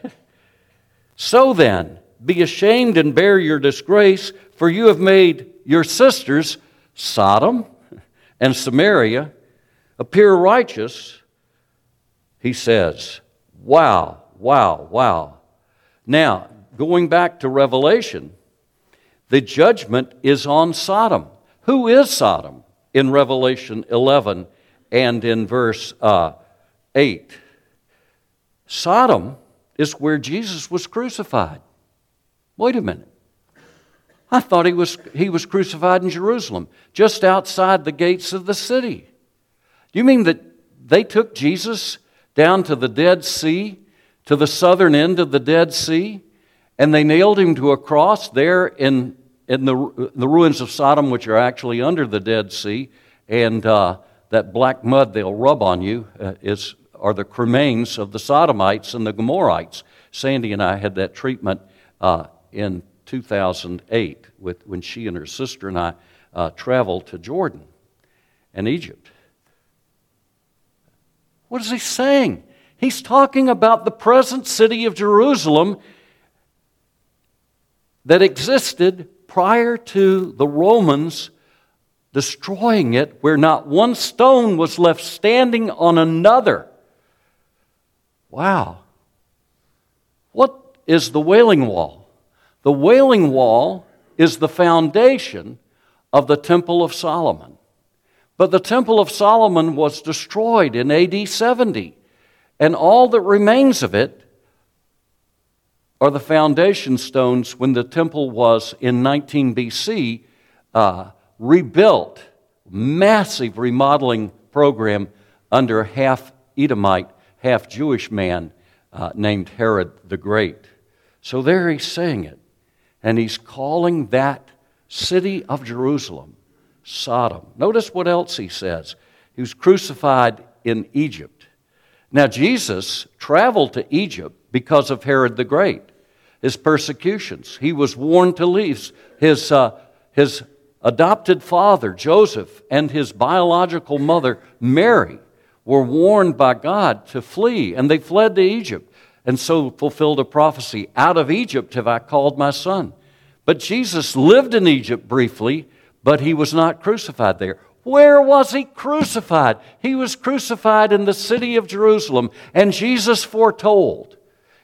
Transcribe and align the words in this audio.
So 1.16 1.54
then, 1.54 2.00
be 2.24 2.42
ashamed 2.42 2.98
and 2.98 3.13
bear 3.13 3.40
your 3.40 3.60
disgrace, 3.60 4.32
for 4.56 4.70
you 4.70 4.88
have 4.88 5.00
made 5.00 5.54
your 5.66 5.84
sisters, 5.84 6.58
Sodom 6.94 7.66
and 8.40 8.56
Samaria, 8.56 9.32
appear 10.00 10.34
righteous. 10.34 11.22
He 12.40 12.54
says, 12.54 13.22
Wow, 13.62 14.24
wow, 14.38 14.88
wow. 14.90 15.38
Now, 16.06 16.50
going 16.78 17.10
back 17.10 17.42
to 17.42 17.50
Revelation, 17.50 18.34
the 19.30 19.42
judgment 19.42 20.13
is 20.24 20.48
on 20.48 20.74
Sodom. 20.74 21.28
Who 21.62 21.88
is 21.88 22.10
Sodom 22.10 22.63
in 22.94 23.12
Revelation 23.12 23.84
11 23.90 24.48
and 24.92 25.26
in 25.26 25.46
verse 25.46 25.94
uh, 26.02 26.34
8. 26.97 27.38
Sodom 28.65 29.38
is 29.77 29.93
where 29.93 30.17
Jesus 30.17 30.69
was 30.69 30.88
crucified. 30.88 31.62
Wait 32.57 32.75
a 32.75 32.81
minute. 32.81 33.07
I 34.29 34.41
thought 34.41 34.65
he 34.65 34.73
was, 34.73 34.97
he 35.13 35.29
was 35.29 35.45
crucified 35.45 36.03
in 36.03 36.10
Jerusalem, 36.10 36.67
just 36.91 37.23
outside 37.23 37.86
the 37.86 37.91
gates 37.93 38.33
of 38.33 38.45
the 38.45 38.53
city. 38.53 39.07
Do 39.93 39.99
you 39.99 40.03
mean 40.03 40.23
that 40.23 40.41
they 40.86 41.03
took 41.03 41.33
Jesus 41.33 41.99
down 42.36 42.63
to 42.63 42.75
the 42.75 42.89
Dead 42.89 43.23
Sea, 43.23 43.79
to 44.25 44.36
the 44.36 44.47
southern 44.47 44.95
end 44.95 45.19
of 45.19 45.31
the 45.31 45.39
Dead 45.39 45.73
Sea, 45.73 46.21
and 46.77 46.93
they 46.93 47.03
nailed 47.03 47.39
him 47.39 47.55
to 47.55 47.71
a 47.71 47.77
cross 47.77 48.29
there 48.29 48.67
in, 48.67 49.15
in 49.47 49.65
the, 49.65 50.12
the 50.15 50.27
ruins 50.27 50.62
of 50.62 50.71
Sodom, 50.71 51.10
which 51.10 51.27
are 51.27 51.38
actually 51.38 51.81
under 51.81 52.05
the 52.05 52.19
Dead 52.19 52.51
Sea, 52.51 52.89
and 53.29 53.65
uh, 53.65 53.99
that 54.29 54.51
black 54.51 54.83
mud 54.83 55.13
they'll 55.13 55.33
rub 55.33 55.63
on 55.63 55.81
you 55.81 56.07
uh, 56.19 56.33
is 56.41 56.75
are 56.99 57.13
the 57.13 57.25
cremains 57.25 57.97
of 57.97 58.12
the 58.12 58.19
Sodomites 58.19 58.93
and 58.93 59.05
the 59.05 59.13
Gomorrites. 59.13 59.83
Sandy 60.12 60.53
and 60.53 60.62
I 60.62 60.77
had 60.77 60.95
that 60.95 61.13
treatment 61.13 61.62
uh, 62.01 62.27
in 62.51 62.83
2008 63.05 64.27
with, 64.39 64.65
when 64.67 64.81
she 64.81 65.07
and 65.07 65.17
her 65.17 65.25
sister 65.25 65.67
and 65.67 65.79
I 65.79 65.93
uh, 66.33 66.51
traveled 66.51 67.07
to 67.07 67.17
Jordan 67.17 67.63
and 68.53 68.67
Egypt. 68.67 69.10
What 71.47 71.62
is 71.62 71.71
he 71.71 71.79
saying? 71.79 72.43
He's 72.77 73.01
talking 73.01 73.49
about 73.49 73.86
the 73.86 73.91
present 73.91 74.45
city 74.45 74.86
of 74.86 74.93
Jerusalem 74.93 75.77
that 78.05 78.21
existed 78.21 79.27
prior 79.27 79.77
to 79.77 80.31
the 80.33 80.47
Romans 80.47 81.29
destroying 82.13 82.93
it, 82.93 83.17
where 83.21 83.38
not 83.38 83.67
one 83.67 83.93
stone 83.93 84.57
was 84.57 84.79
left 84.79 85.01
standing 85.01 85.69
on 85.69 85.97
another. 85.97 86.66
Wow. 88.38 88.82
What 90.32 90.78
is 90.86 91.12
the 91.12 91.19
Wailing 91.19 91.65
Wall? 91.65 92.08
The 92.62 92.71
Wailing 92.71 93.32
Wall 93.32 93.88
is 94.15 94.38
the 94.38 94.47
foundation 94.47 95.58
of 96.13 96.28
the 96.28 96.38
Temple 96.38 96.84
of 96.84 96.93
Solomon. 96.93 97.58
But 98.38 98.52
the 98.52 98.60
Temple 98.60 99.00
of 99.00 99.10
Solomon 99.10 99.76
was 99.76 100.04
destroyed 100.04 100.76
in 100.76 100.91
AD 100.91 101.28
70, 101.28 101.97
and 102.60 102.76
all 102.76 103.08
that 103.08 103.21
remains 103.21 103.82
of 103.82 103.95
it 103.95 104.21
are 106.00 106.12
the 106.12 106.19
foundation 106.19 107.00
stones 107.00 107.58
when 107.58 107.73
the 107.73 107.84
temple 107.84 108.30
was 108.30 108.76
in 108.80 109.02
19 109.02 109.56
BC 109.56 110.21
uh, 110.76 111.10
rebuilt. 111.39 112.23
Massive 112.69 113.58
remodeling 113.58 114.32
program 114.52 115.08
under 115.52 115.84
half 115.84 116.32
Edomite, 116.56 117.10
half 117.38 117.67
Jewish 117.69 118.12
man 118.12 118.52
uh, 118.91 119.12
named 119.13 119.50
Herod 119.50 119.91
the 120.08 120.17
Great. 120.17 120.65
So 121.21 121.41
there 121.41 121.69
he's 121.69 121.86
saying 121.86 122.23
it. 122.23 122.39
And 123.04 123.17
he's 123.17 123.38
calling 123.38 124.08
that 124.08 124.50
city 124.88 125.43
of 125.45 125.63
Jerusalem 125.63 126.36
Sodom. 126.84 127.47
Notice 127.58 127.93
what 127.93 128.08
else 128.08 128.38
he 128.38 128.47
says. 128.47 128.95
He 129.36 129.41
was 129.41 129.54
crucified 129.54 130.43
in 130.63 130.88
Egypt. 130.93 131.47
Now, 132.12 132.28
Jesus 132.28 133.08
traveled 133.19 133.73
to 133.73 133.86
Egypt 133.93 134.36
because 134.52 134.89
of 134.89 135.04
Herod 135.04 135.36
the 135.36 135.43
Great, 135.43 135.84
his 136.41 136.56
persecutions. 136.56 137.58
He 137.58 137.73
was 137.73 137.97
warned 137.97 138.38
to 138.38 138.45
leave. 138.45 138.91
His, 139.19 139.52
uh, 139.52 139.80
his 140.13 140.43
adopted 140.82 141.43
father, 141.43 141.91
Joseph, 141.91 142.62
and 142.71 142.89
his 142.89 143.12
biological 143.12 144.00
mother, 144.00 144.39
Mary, 144.62 145.19
were 145.67 145.84
warned 145.84 146.38
by 146.38 146.53
God 146.53 147.06
to 147.08 147.21
flee, 147.21 147.75
and 147.75 147.91
they 147.91 147.97
fled 147.97 148.36
to 148.36 148.41
Egypt, 148.41 148.89
and 149.25 149.38
so 149.38 149.69
fulfilled 149.69 150.17
a 150.17 150.23
prophecy 150.23 150.88
Out 150.95 151.17
of 151.17 151.30
Egypt 151.30 151.73
have 151.73 151.88
I 151.88 151.99
called 151.99 152.38
my 152.38 152.51
son. 152.51 152.93
But 153.43 153.60
Jesus 153.60 154.15
lived 154.15 154.53
in 154.53 154.65
Egypt 154.65 155.10
briefly, 155.10 155.67
but 156.06 156.21
he 156.21 156.34
was 156.34 156.53
not 156.53 156.82
crucified 156.82 157.38
there. 157.39 157.60
Where 157.84 158.21
was 158.21 158.53
he 158.53 158.63
crucified? 158.63 159.58
He 159.82 159.93
was 159.93 160.15
crucified 160.15 160.93
in 160.93 161.03
the 161.03 161.13
city 161.13 161.58
of 161.58 161.67
Jerusalem, 161.67 162.32
and 162.53 162.71
Jesus 162.71 163.25
foretold 163.25 164.15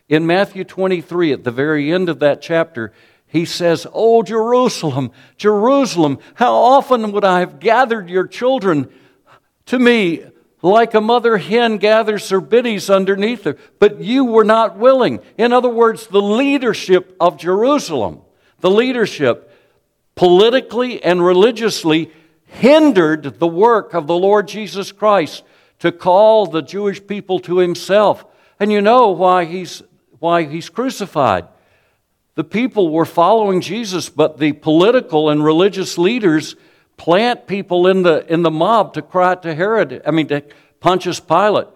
in 0.07 0.25
Matthew 0.25 0.63
23, 0.63 1.33
at 1.33 1.43
the 1.43 1.51
very 1.51 1.91
end 1.91 2.07
of 2.07 2.19
that 2.19 2.41
chapter, 2.41 2.93
he 3.27 3.43
says, 3.43 3.85
Oh, 3.91 4.23
Jerusalem, 4.23 5.11
Jerusalem, 5.35 6.19
how 6.35 6.53
often 6.53 7.11
would 7.11 7.25
I 7.25 7.41
have 7.41 7.59
gathered 7.59 8.09
your 8.09 8.27
children 8.27 8.89
to 9.65 9.79
me 9.79 10.23
like 10.63 10.93
a 10.93 11.01
mother 11.01 11.37
hen 11.37 11.77
gathers 11.77 12.29
her 12.29 12.39
biddies 12.39 12.89
underneath 12.89 13.43
her, 13.43 13.57
but 13.79 13.99
you 13.99 14.23
were 14.23 14.45
not 14.45 14.77
willing. 14.77 15.19
In 15.37 15.51
other 15.51 15.69
words, 15.69 16.07
the 16.07 16.21
leadership 16.21 17.15
of 17.19 17.37
Jerusalem, 17.37 18.21
the 18.61 18.71
leadership 18.71 19.51
politically 20.15 21.03
and 21.03 21.23
religiously 21.23 22.11
hindered 22.45 23.39
the 23.39 23.47
work 23.47 23.93
of 23.93 24.07
the 24.07 24.15
Lord 24.15 24.47
Jesus 24.47 24.91
Christ 24.91 25.43
to 25.79 25.91
call 25.91 26.45
the 26.45 26.61
Jewish 26.61 27.05
people 27.05 27.39
to 27.39 27.57
himself. 27.57 28.25
And 28.57 28.71
you 28.71 28.79
know 28.79 29.09
why 29.09 29.43
he's, 29.43 29.83
why 30.19 30.43
he's 30.43 30.69
crucified. 30.69 31.45
The 32.35 32.43
people 32.45 32.89
were 32.89 33.05
following 33.05 33.59
Jesus, 33.59 34.07
but 34.07 34.37
the 34.37 34.53
political 34.53 35.29
and 35.29 35.43
religious 35.43 35.97
leaders 35.97 36.55
plant 36.97 37.47
people 37.47 37.87
in 37.87 38.03
the, 38.03 38.31
in 38.31 38.43
the 38.43 38.51
mob 38.51 38.93
to 38.93 39.01
cry 39.01 39.35
to 39.35 39.53
Herod, 39.53 40.01
I 40.05 40.11
mean, 40.11 40.27
to 40.27 40.43
Pontius 40.79 41.19
Pilate. 41.19 41.67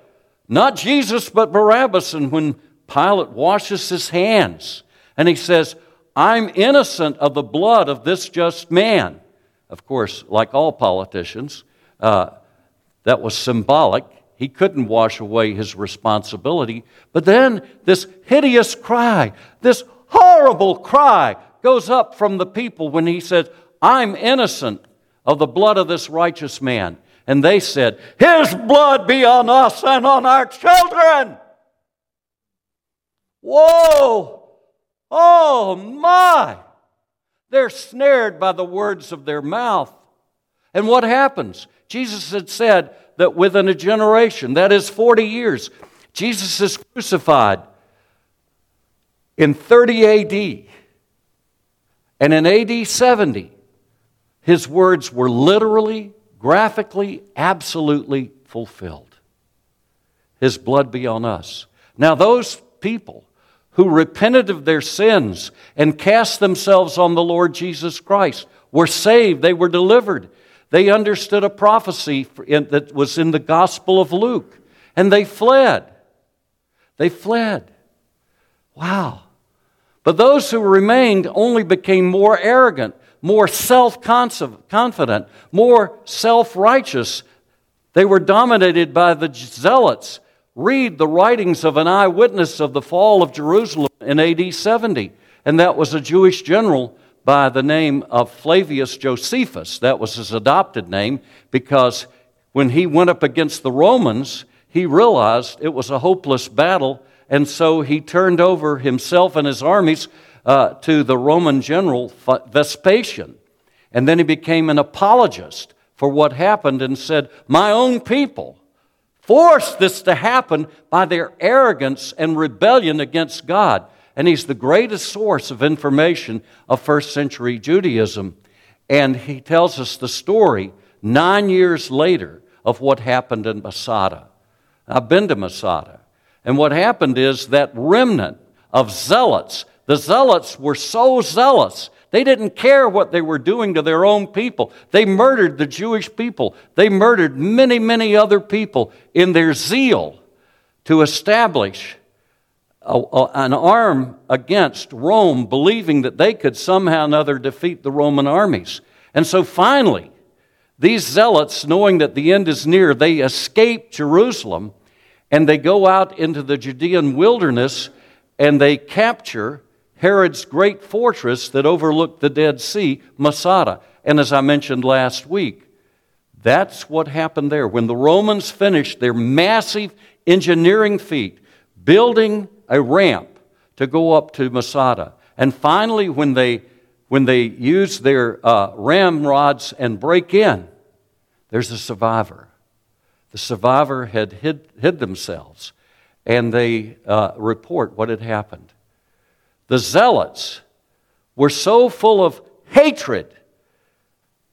Not 0.48 0.76
Jesus, 0.76 1.30
but 1.30 1.52
Barabbas. 1.52 2.14
And 2.14 2.32
when 2.32 2.56
Pilate 2.88 3.30
washes 3.30 3.90
his 3.90 4.10
hands 4.10 4.84
and 5.16 5.28
he 5.28 5.36
says, 5.36 5.76
I'm 6.16 6.50
innocent 6.56 7.18
of 7.18 7.34
the 7.34 7.44
blood 7.44 7.90
of 7.90 8.04
this 8.04 8.30
just 8.30 8.72
man. 8.72 9.20
Of 9.70 9.86
course, 9.86 10.24
like 10.28 10.54
all 10.54 10.72
politicians, 10.72 11.64
uh, 12.00 12.30
that 13.04 13.22
was 13.22 13.38
symbolic. 13.38 14.06
He 14.36 14.48
couldn't 14.48 14.88
wash 14.88 15.20
away 15.20 15.54
his 15.54 15.76
responsibility. 15.76 16.84
But 17.12 17.26
then 17.26 17.68
this 17.84 18.08
hideous 18.26 18.76
cry, 18.76 19.34
this 19.62 19.84
horrible 20.08 20.78
cry 20.78 21.36
goes 21.62 21.90
up 21.90 22.16
from 22.16 22.38
the 22.38 22.46
people 22.46 22.90
when 22.90 23.08
he 23.08 23.20
says, 23.20 23.50
I'm 23.82 24.16
innocent 24.16 24.86
of 25.28 25.38
the 25.38 25.46
blood 25.46 25.78
of 25.78 25.90
this 25.90 26.10
righteous 26.10 26.62
man. 26.62 26.98
And 27.28 27.44
they 27.44 27.60
said, 27.60 28.00
His 28.18 28.56
blood 28.56 29.06
be 29.06 29.26
on 29.26 29.50
us 29.50 29.84
and 29.84 30.06
on 30.06 30.26
our 30.26 30.46
children. 30.46 31.38
Whoa! 33.42 34.50
Oh 35.12 35.76
my! 35.76 36.58
They're 37.50 37.70
snared 37.70 38.40
by 38.40 38.54
the 38.54 38.66
words 38.66 39.12
of 39.12 39.26
their 39.26 39.42
mouth. 39.42 39.94
And 40.74 40.88
what 40.88 41.04
happens? 41.04 41.68
Jesus 41.90 42.32
had 42.32 42.50
said 42.50 42.96
that 43.18 43.36
within 43.36 43.68
a 43.68 43.76
generation, 43.76 44.54
that 44.54 44.72
is 44.72 44.90
40 44.90 45.24
years, 45.24 45.70
Jesus 46.14 46.60
is 46.62 46.78
crucified 46.78 47.62
in 49.36 49.54
30 49.54 50.06
AD. 50.06 50.66
And 52.20 52.34
in 52.34 52.46
AD 52.46 52.88
70, 52.88 53.52
his 54.48 54.66
words 54.66 55.12
were 55.12 55.30
literally, 55.30 56.14
graphically, 56.40 57.22
absolutely 57.36 58.32
fulfilled. 58.46 59.14
His 60.40 60.58
blood 60.58 60.90
be 60.90 61.06
on 61.06 61.26
us. 61.26 61.66
Now, 61.98 62.16
those 62.16 62.62
people 62.80 63.26
who 63.72 63.90
repented 63.90 64.50
of 64.50 64.64
their 64.64 64.80
sins 64.80 65.52
and 65.76 65.98
cast 65.98 66.40
themselves 66.40 66.98
on 66.98 67.14
the 67.14 67.22
Lord 67.22 67.54
Jesus 67.54 68.00
Christ 68.00 68.48
were 68.72 68.88
saved, 68.88 69.42
they 69.42 69.52
were 69.52 69.68
delivered. 69.68 70.30
They 70.70 70.90
understood 70.90 71.44
a 71.44 71.50
prophecy 71.50 72.24
that 72.24 72.94
was 72.94 73.18
in 73.18 73.32
the 73.32 73.40
Gospel 73.40 74.00
of 74.00 74.14
Luke, 74.14 74.60
and 74.96 75.12
they 75.12 75.26
fled. 75.26 75.94
They 76.96 77.10
fled. 77.10 77.70
Wow. 78.76 79.24
But 80.06 80.16
those 80.16 80.50
who 80.50 80.62
remained 80.62 81.28
only 81.36 81.64
became 81.64 82.06
more 82.06 82.40
arrogant 82.40 82.96
more 83.22 83.48
self 83.48 84.02
confident, 84.02 85.28
more 85.52 86.00
self 86.06 86.56
righteous. 86.56 87.24
They 87.94 88.06
were 88.06 88.20
dominated 88.20 88.94
by 88.94 89.14
the 89.14 89.34
zealots. 89.34 90.20
Read 90.56 90.98
the 90.98 91.08
writings 91.08 91.64
of 91.64 91.78
an 91.78 91.88
eyewitness 91.88 92.60
of 92.60 92.74
the 92.74 92.82
fall 92.82 93.22
of 93.22 93.32
Jerusalem 93.32 93.92
in 94.02 94.20
AD 94.20 94.54
70, 94.54 95.12
and 95.46 95.60
that 95.60 95.78
was 95.78 95.94
a 95.94 96.02
Jewish 96.02 96.42
general 96.42 96.98
by 97.26 97.50
the 97.50 97.62
name 97.62 98.04
of 98.10 98.32
Flavius 98.32 98.98
Josephus. 98.98 99.80
That 99.80 100.00
was 100.00 100.16
his 100.16 100.32
adopted 100.32 100.90
name 100.90 101.20
because 101.52 102.08
when 102.54 102.70
he 102.70 102.88
went 102.88 103.10
up 103.10 103.22
against 103.22 103.64
the 103.64 103.72
Romans, 103.72 104.46
he 104.68 104.86
realized 104.86 105.60
it 105.62 105.74
was 105.74 105.90
a 105.90 106.00
hopeless 106.00 106.48
battle, 106.48 107.04
and 107.30 107.48
so 107.48 107.82
he 107.82 108.02
turned 108.02 108.40
over 108.42 108.78
himself 108.78 109.36
and 109.36 109.46
his 109.46 109.62
armies 109.62 110.08
uh, 110.48 110.76
to 110.76 111.04
the 111.04 111.18
Roman 111.18 111.62
general 111.62 112.12
Vespasian. 112.50 113.36
And 113.92 114.08
then 114.08 114.18
he 114.18 114.24
became 114.24 114.70
an 114.70 114.80
apologist 114.80 115.74
for 115.94 116.10
what 116.10 116.34
happened 116.34 116.82
and 116.82 116.98
said, 116.98 117.30
My 117.48 117.72
own 117.72 118.00
people 118.00 118.58
forced 119.20 119.78
this 119.78 120.02
to 120.04 120.16
happen 120.16 120.68
by 120.90 121.06
their 121.06 121.34
arrogance 121.42 122.14
and 122.18 122.38
rebellion 122.38 123.02
against 123.02 123.46
God. 123.46 123.86
And 124.16 124.28
he's 124.28 124.46
the 124.46 124.54
greatest 124.54 125.10
source 125.10 125.52
of 125.52 125.62
information 125.62 126.42
of 126.70 126.82
first 126.82 127.14
century 127.14 127.60
Judaism. 127.60 128.38
And 128.90 129.18
he 129.18 129.42
tells 129.42 129.80
us 129.80 129.98
the 129.98 130.08
story 130.08 130.72
nine 131.02 131.50
years 131.50 131.92
later 131.92 132.42
of 132.64 132.80
what 132.80 133.02
happened 133.02 133.46
in 133.46 133.62
Masada. 133.62 134.30
I've 134.88 135.10
been 135.10 135.28
to 135.28 135.36
Masada. 135.36 136.00
And 136.46 136.58
what 136.58 136.72
happened 136.72 137.18
is 137.18 137.48
that 137.48 137.72
remnant 137.74 138.38
of 138.72 138.92
zealots 138.92 139.66
the 139.88 139.96
zealots 139.96 140.60
were 140.60 140.76
so 140.76 141.22
zealous. 141.22 141.90
They 142.12 142.24
didn't 142.24 142.56
care 142.56 142.88
what 142.88 143.12
they 143.12 143.22
were 143.22 143.40
doing 143.40 143.74
to 143.74 143.82
their 143.82 144.06
own 144.06 144.28
people. 144.28 144.72
They 144.92 145.06
murdered 145.06 145.58
the 145.58 145.66
Jewish 145.66 146.14
people. 146.16 146.56
They 146.76 146.90
murdered 146.90 147.38
many, 147.38 147.80
many 147.80 148.16
other 148.16 148.40
people 148.40 148.92
in 149.14 149.34
their 149.34 149.54
zeal 149.54 150.22
to 150.86 151.02
establish 151.02 151.98
a, 152.82 152.98
a, 152.98 153.26
an 153.34 153.54
arm 153.54 154.18
against 154.30 154.94
Rome, 154.94 155.46
believing 155.46 156.04
that 156.04 156.18
they 156.18 156.34
could 156.34 156.56
somehow 156.56 157.02
or 157.02 157.06
another 157.06 157.40
defeat 157.40 157.84
the 157.84 157.92
Roman 157.92 158.28
armies. 158.28 158.82
And 159.14 159.26
so 159.26 159.44
finally, 159.44 160.12
these 160.80 161.06
zealots, 161.06 161.66
knowing 161.66 161.98
that 162.00 162.14
the 162.14 162.34
end 162.34 162.48
is 162.48 162.68
near, 162.68 162.94
they 162.94 163.20
escape 163.20 163.92
Jerusalem 163.92 164.74
and 165.32 165.48
they 165.48 165.58
go 165.58 165.88
out 165.88 166.18
into 166.20 166.44
the 166.44 166.58
Judean 166.58 167.16
wilderness 167.16 167.90
and 168.40 168.62
they 168.62 168.78
capture 168.78 169.64
Herod's 169.98 170.46
great 170.46 170.84
fortress 170.84 171.50
that 171.50 171.66
overlooked 171.66 172.22
the 172.22 172.30
Dead 172.30 172.62
Sea, 172.62 173.02
Masada. 173.18 173.82
And 174.04 174.20
as 174.20 174.32
I 174.32 174.42
mentioned 174.42 174.84
last 174.84 175.28
week, 175.28 175.64
that's 176.42 176.90
what 176.90 177.08
happened 177.08 177.52
there. 177.52 177.68
When 177.68 177.88
the 177.88 177.96
Romans 177.96 178.52
finished 178.52 179.00
their 179.00 179.14
massive 179.14 179.94
engineering 180.26 181.00
feat, 181.00 181.40
building 181.84 182.48
a 182.70 182.82
ramp 182.82 183.28
to 183.78 183.88
go 183.88 184.14
up 184.14 184.34
to 184.34 184.50
Masada. 184.50 185.14
And 185.38 185.54
finally, 185.54 186.10
when 186.10 186.34
they, 186.34 186.64
when 187.08 187.26
they 187.26 187.44
use 187.44 188.00
their 188.00 188.46
uh, 188.46 188.72
ramrods 188.76 189.74
and 189.74 190.00
break 190.00 190.34
in, 190.34 190.68
there's 191.50 191.72
a 191.72 191.78
survivor. 191.78 192.50
The 193.32 193.38
survivor 193.38 194.08
had 194.08 194.34
hid, 194.34 194.68
hid 194.80 195.00
themselves, 195.00 195.74
and 196.26 196.54
they 196.54 196.98
uh, 197.06 197.32
report 197.38 197.98
what 197.98 198.10
had 198.10 198.22
happened. 198.22 198.74
The 199.68 199.80
zealots 199.80 200.62
were 201.36 201.50
so 201.50 201.90
full 201.90 202.24
of 202.24 202.42
hatred 202.70 203.34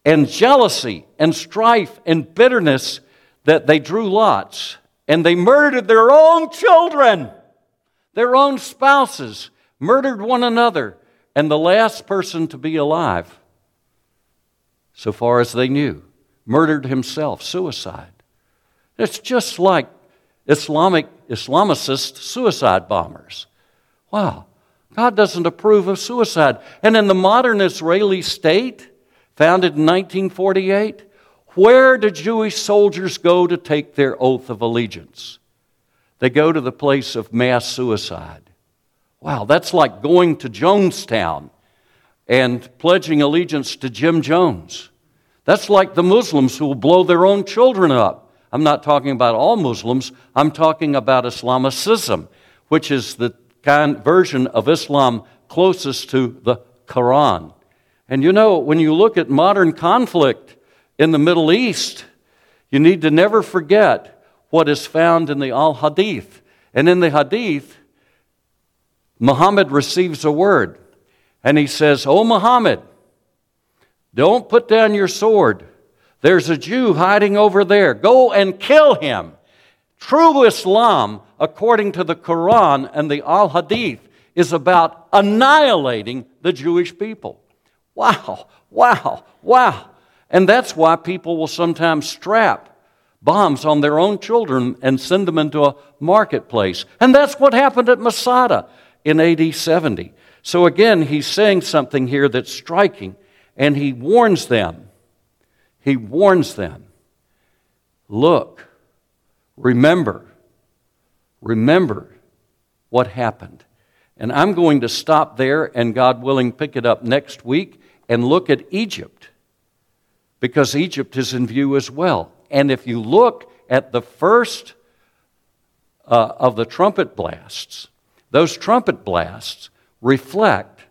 and 0.05 0.29
jealousy 0.29 1.07
and 1.19 1.35
strife 1.35 1.99
and 2.05 2.33
bitterness 2.35 3.01
that 3.45 3.67
they 3.67 3.79
drew 3.79 4.11
lots 4.11 4.77
and 5.07 5.25
they 5.25 5.35
murdered 5.35 5.89
their 5.89 6.11
own 6.11 6.51
children, 6.51 7.31
their 8.15 8.35
own 8.35 8.59
spouses, 8.59 9.51
murdered 9.79 10.21
one 10.21 10.43
another, 10.43 10.97
and 11.35 11.51
the 11.51 11.59
last 11.59 12.07
person 12.07 12.47
to 12.49 12.59
be 12.59 12.77
alive, 12.77 13.39
so 14.95 15.13
far 15.13 15.41
as 15.41 15.53
they 15.53 15.69
knew, 15.69 16.03
murdered 16.47 16.87
himself, 16.87 17.43
suicide. 17.43 18.13
It's 18.97 19.19
just 19.19 19.59
like 19.59 19.89
Islamic 20.47 21.07
Islamicist 21.29 22.17
suicide 22.17 22.89
bombers. 22.89 23.47
Wow. 24.11 24.47
God 24.95 25.17
doesn't 25.17 25.47
approve 25.47 25.89
of 25.89 25.99
suicide. 25.99 26.59
And 26.83 26.97
in 26.97 27.07
the 27.09 27.15
modern 27.15 27.61
Israeli 27.61 28.23
state, 28.23 28.89
founded 29.37 29.75
in 29.75 29.87
1948, 29.87 31.03
where 31.49 31.99
do 31.99 32.11
Jewish 32.11 32.57
soldiers 32.57 33.19
go 33.19 33.47
to 33.47 33.57
take 33.57 33.95
their 33.95 34.21
oath 34.23 34.51
of 34.51 34.61
allegiance? 34.61 35.39
They 36.19 36.31
go 36.31 36.53
to 36.53 36.61
the 36.61 36.73
place 36.73 37.17
of 37.17 37.33
mass 37.33 37.67
suicide. 37.67 38.51
Wow, 39.21 39.45
that's 39.45 39.75
like 39.75 40.03
going 40.03 40.37
to 40.39 40.49
Jonestown 40.49 41.51
and 42.27 42.69
pledging 42.79 43.23
allegiance 43.23 43.77
to 43.77 43.91
Jim 43.91 44.23
Jones. 44.23 44.91
That's 45.45 45.69
like 45.69 45.95
the 45.95 46.03
Muslims 46.03 46.57
who 46.57 46.67
will 46.67 46.75
blow 46.75 47.05
their 47.05 47.27
own 47.27 47.45
children 47.45 47.91
up. 47.91 48.33
I'm 48.53 48.63
not 48.63 48.83
talking 48.83 49.11
about 49.11 49.35
all 49.35 49.57
Muslims, 49.57 50.13
I'm 50.35 50.53
talking 50.53 50.95
about 50.95 51.25
Islamicism, 51.25 52.29
which 52.69 52.91
is 52.91 53.17
the 53.17 53.35
kind 53.65 54.05
version 54.05 54.47
of 54.49 54.69
Islam 54.69 55.25
closest 55.49 56.11
to 56.11 56.39
the 56.43 56.57
Quran. 56.87 57.53
And 58.09 58.23
you 58.23 58.33
know, 58.33 58.59
when 58.59 58.79
you 58.79 58.95
look 58.95 59.17
at 59.17 59.31
modern 59.31 59.73
conflict 59.73 60.57
in 60.99 61.11
the 61.11 61.19
Middle 61.19 61.51
East, 61.51 62.05
you 62.71 62.79
need 62.79 63.03
to 63.03 63.11
never 63.11 63.43
forget 63.43 64.23
what 64.51 64.69
is 64.69 64.87
found 64.87 65.31
in 65.31 65.39
the 65.39 65.51
Al 65.51 65.75
Hadith. 65.75 66.43
And 66.75 66.89
in 66.89 67.01
the 67.01 67.11
Hadith, 67.11 67.77
Muhammad 69.19 69.71
receives 69.71 70.25
a 70.25 70.33
word, 70.33 70.79
and 71.43 71.57
he 71.57 71.67
says, 71.67 72.07
Oh, 72.07 72.25
Muhammad, 72.25 72.83
don't 74.13 74.49
put 74.49 74.69
down 74.69 74.95
your 74.95 75.09
sword. 75.09 75.65
There's 76.21 76.51
a 76.51 76.59
Jew 76.59 76.95
hiding 76.95 77.37
over 77.37 77.65
there. 77.65 77.95
Go 77.95 78.33
and 78.33 78.59
kill 78.59 78.95
him. 78.97 79.33
True 79.99 80.45
Islam, 80.45 81.21
according 81.45 81.93
to 81.93 82.03
the 82.03 82.17
Quran 82.17 82.91
and 82.93 83.11
the 83.11 83.23
Al 83.23 83.51
Hadith, 83.51 84.01
is 84.35 84.53
about 84.53 85.09
annihilating 85.13 86.27
the 86.43 86.53
Jewish 86.53 86.99
people. 86.99 87.41
Wow, 87.95 88.49
wow, 88.71 89.25
wow. 89.43 89.91
And 90.29 90.49
that's 90.49 90.75
why 90.75 90.97
people 90.97 91.37
will 91.37 91.47
sometimes 91.47 92.09
strap 92.09 92.77
bombs 93.23 93.65
on 93.65 93.81
their 93.81 93.99
own 93.99 94.19
children 94.19 94.77
and 94.83 95.01
send 95.01 95.29
them 95.29 95.39
into 95.39 95.65
a 95.65 95.77
marketplace. 96.01 96.85
And 97.01 97.15
that's 97.15 97.39
what 97.39 97.55
happened 97.55 97.89
at 97.89 98.01
Masada 98.01 98.69
in 99.05 99.21
AD 99.21 99.55
70. 99.55 100.13
So 100.43 100.67
again, 100.67 101.03
he's 101.03 101.27
saying 101.27 101.63
something 101.63 102.07
here 102.07 102.29
that's 102.29 102.53
striking, 102.53 103.17
and 103.57 103.77
he 103.77 103.93
warns 103.93 104.47
them. 104.47 104.91
He 105.81 105.97
warns 105.97 106.55
them 106.55 106.87
look, 108.09 108.67
remember, 109.57 110.27
remember 111.45 112.09
what 112.89 113.07
happened. 113.09 113.65
And 114.17 114.33
I'm 114.33 114.55
going 114.55 114.81
to 114.81 114.89
stop 114.89 115.37
there 115.37 115.77
and, 115.77 115.95
God 115.95 116.23
willing, 116.23 116.53
pick 116.53 116.75
it 116.77 116.87
up 116.87 117.05
next 117.05 117.45
week 117.45 117.81
and 118.09 118.25
look 118.25 118.51
at 118.51 118.65
Egypt 118.71 119.29
because 120.41 120.75
Egypt 120.75 121.17
is 121.17 121.35
in 121.35 121.47
view 121.47 121.77
as 121.77 121.91
well. 121.91 122.33
And 122.51 122.71
if 122.71 122.87
you 122.87 123.01
look 123.01 123.51
at 123.69 123.93
the 123.93 124.03
first 124.03 124.75
uh, 126.07 126.33
of 126.39 126.57
the 126.57 126.65
trumpet 126.65 127.17
blasts, 127.17 127.89
those 128.31 128.57
trumpet 128.57 129.05
blasts 129.05 129.71
reflect 130.01 130.83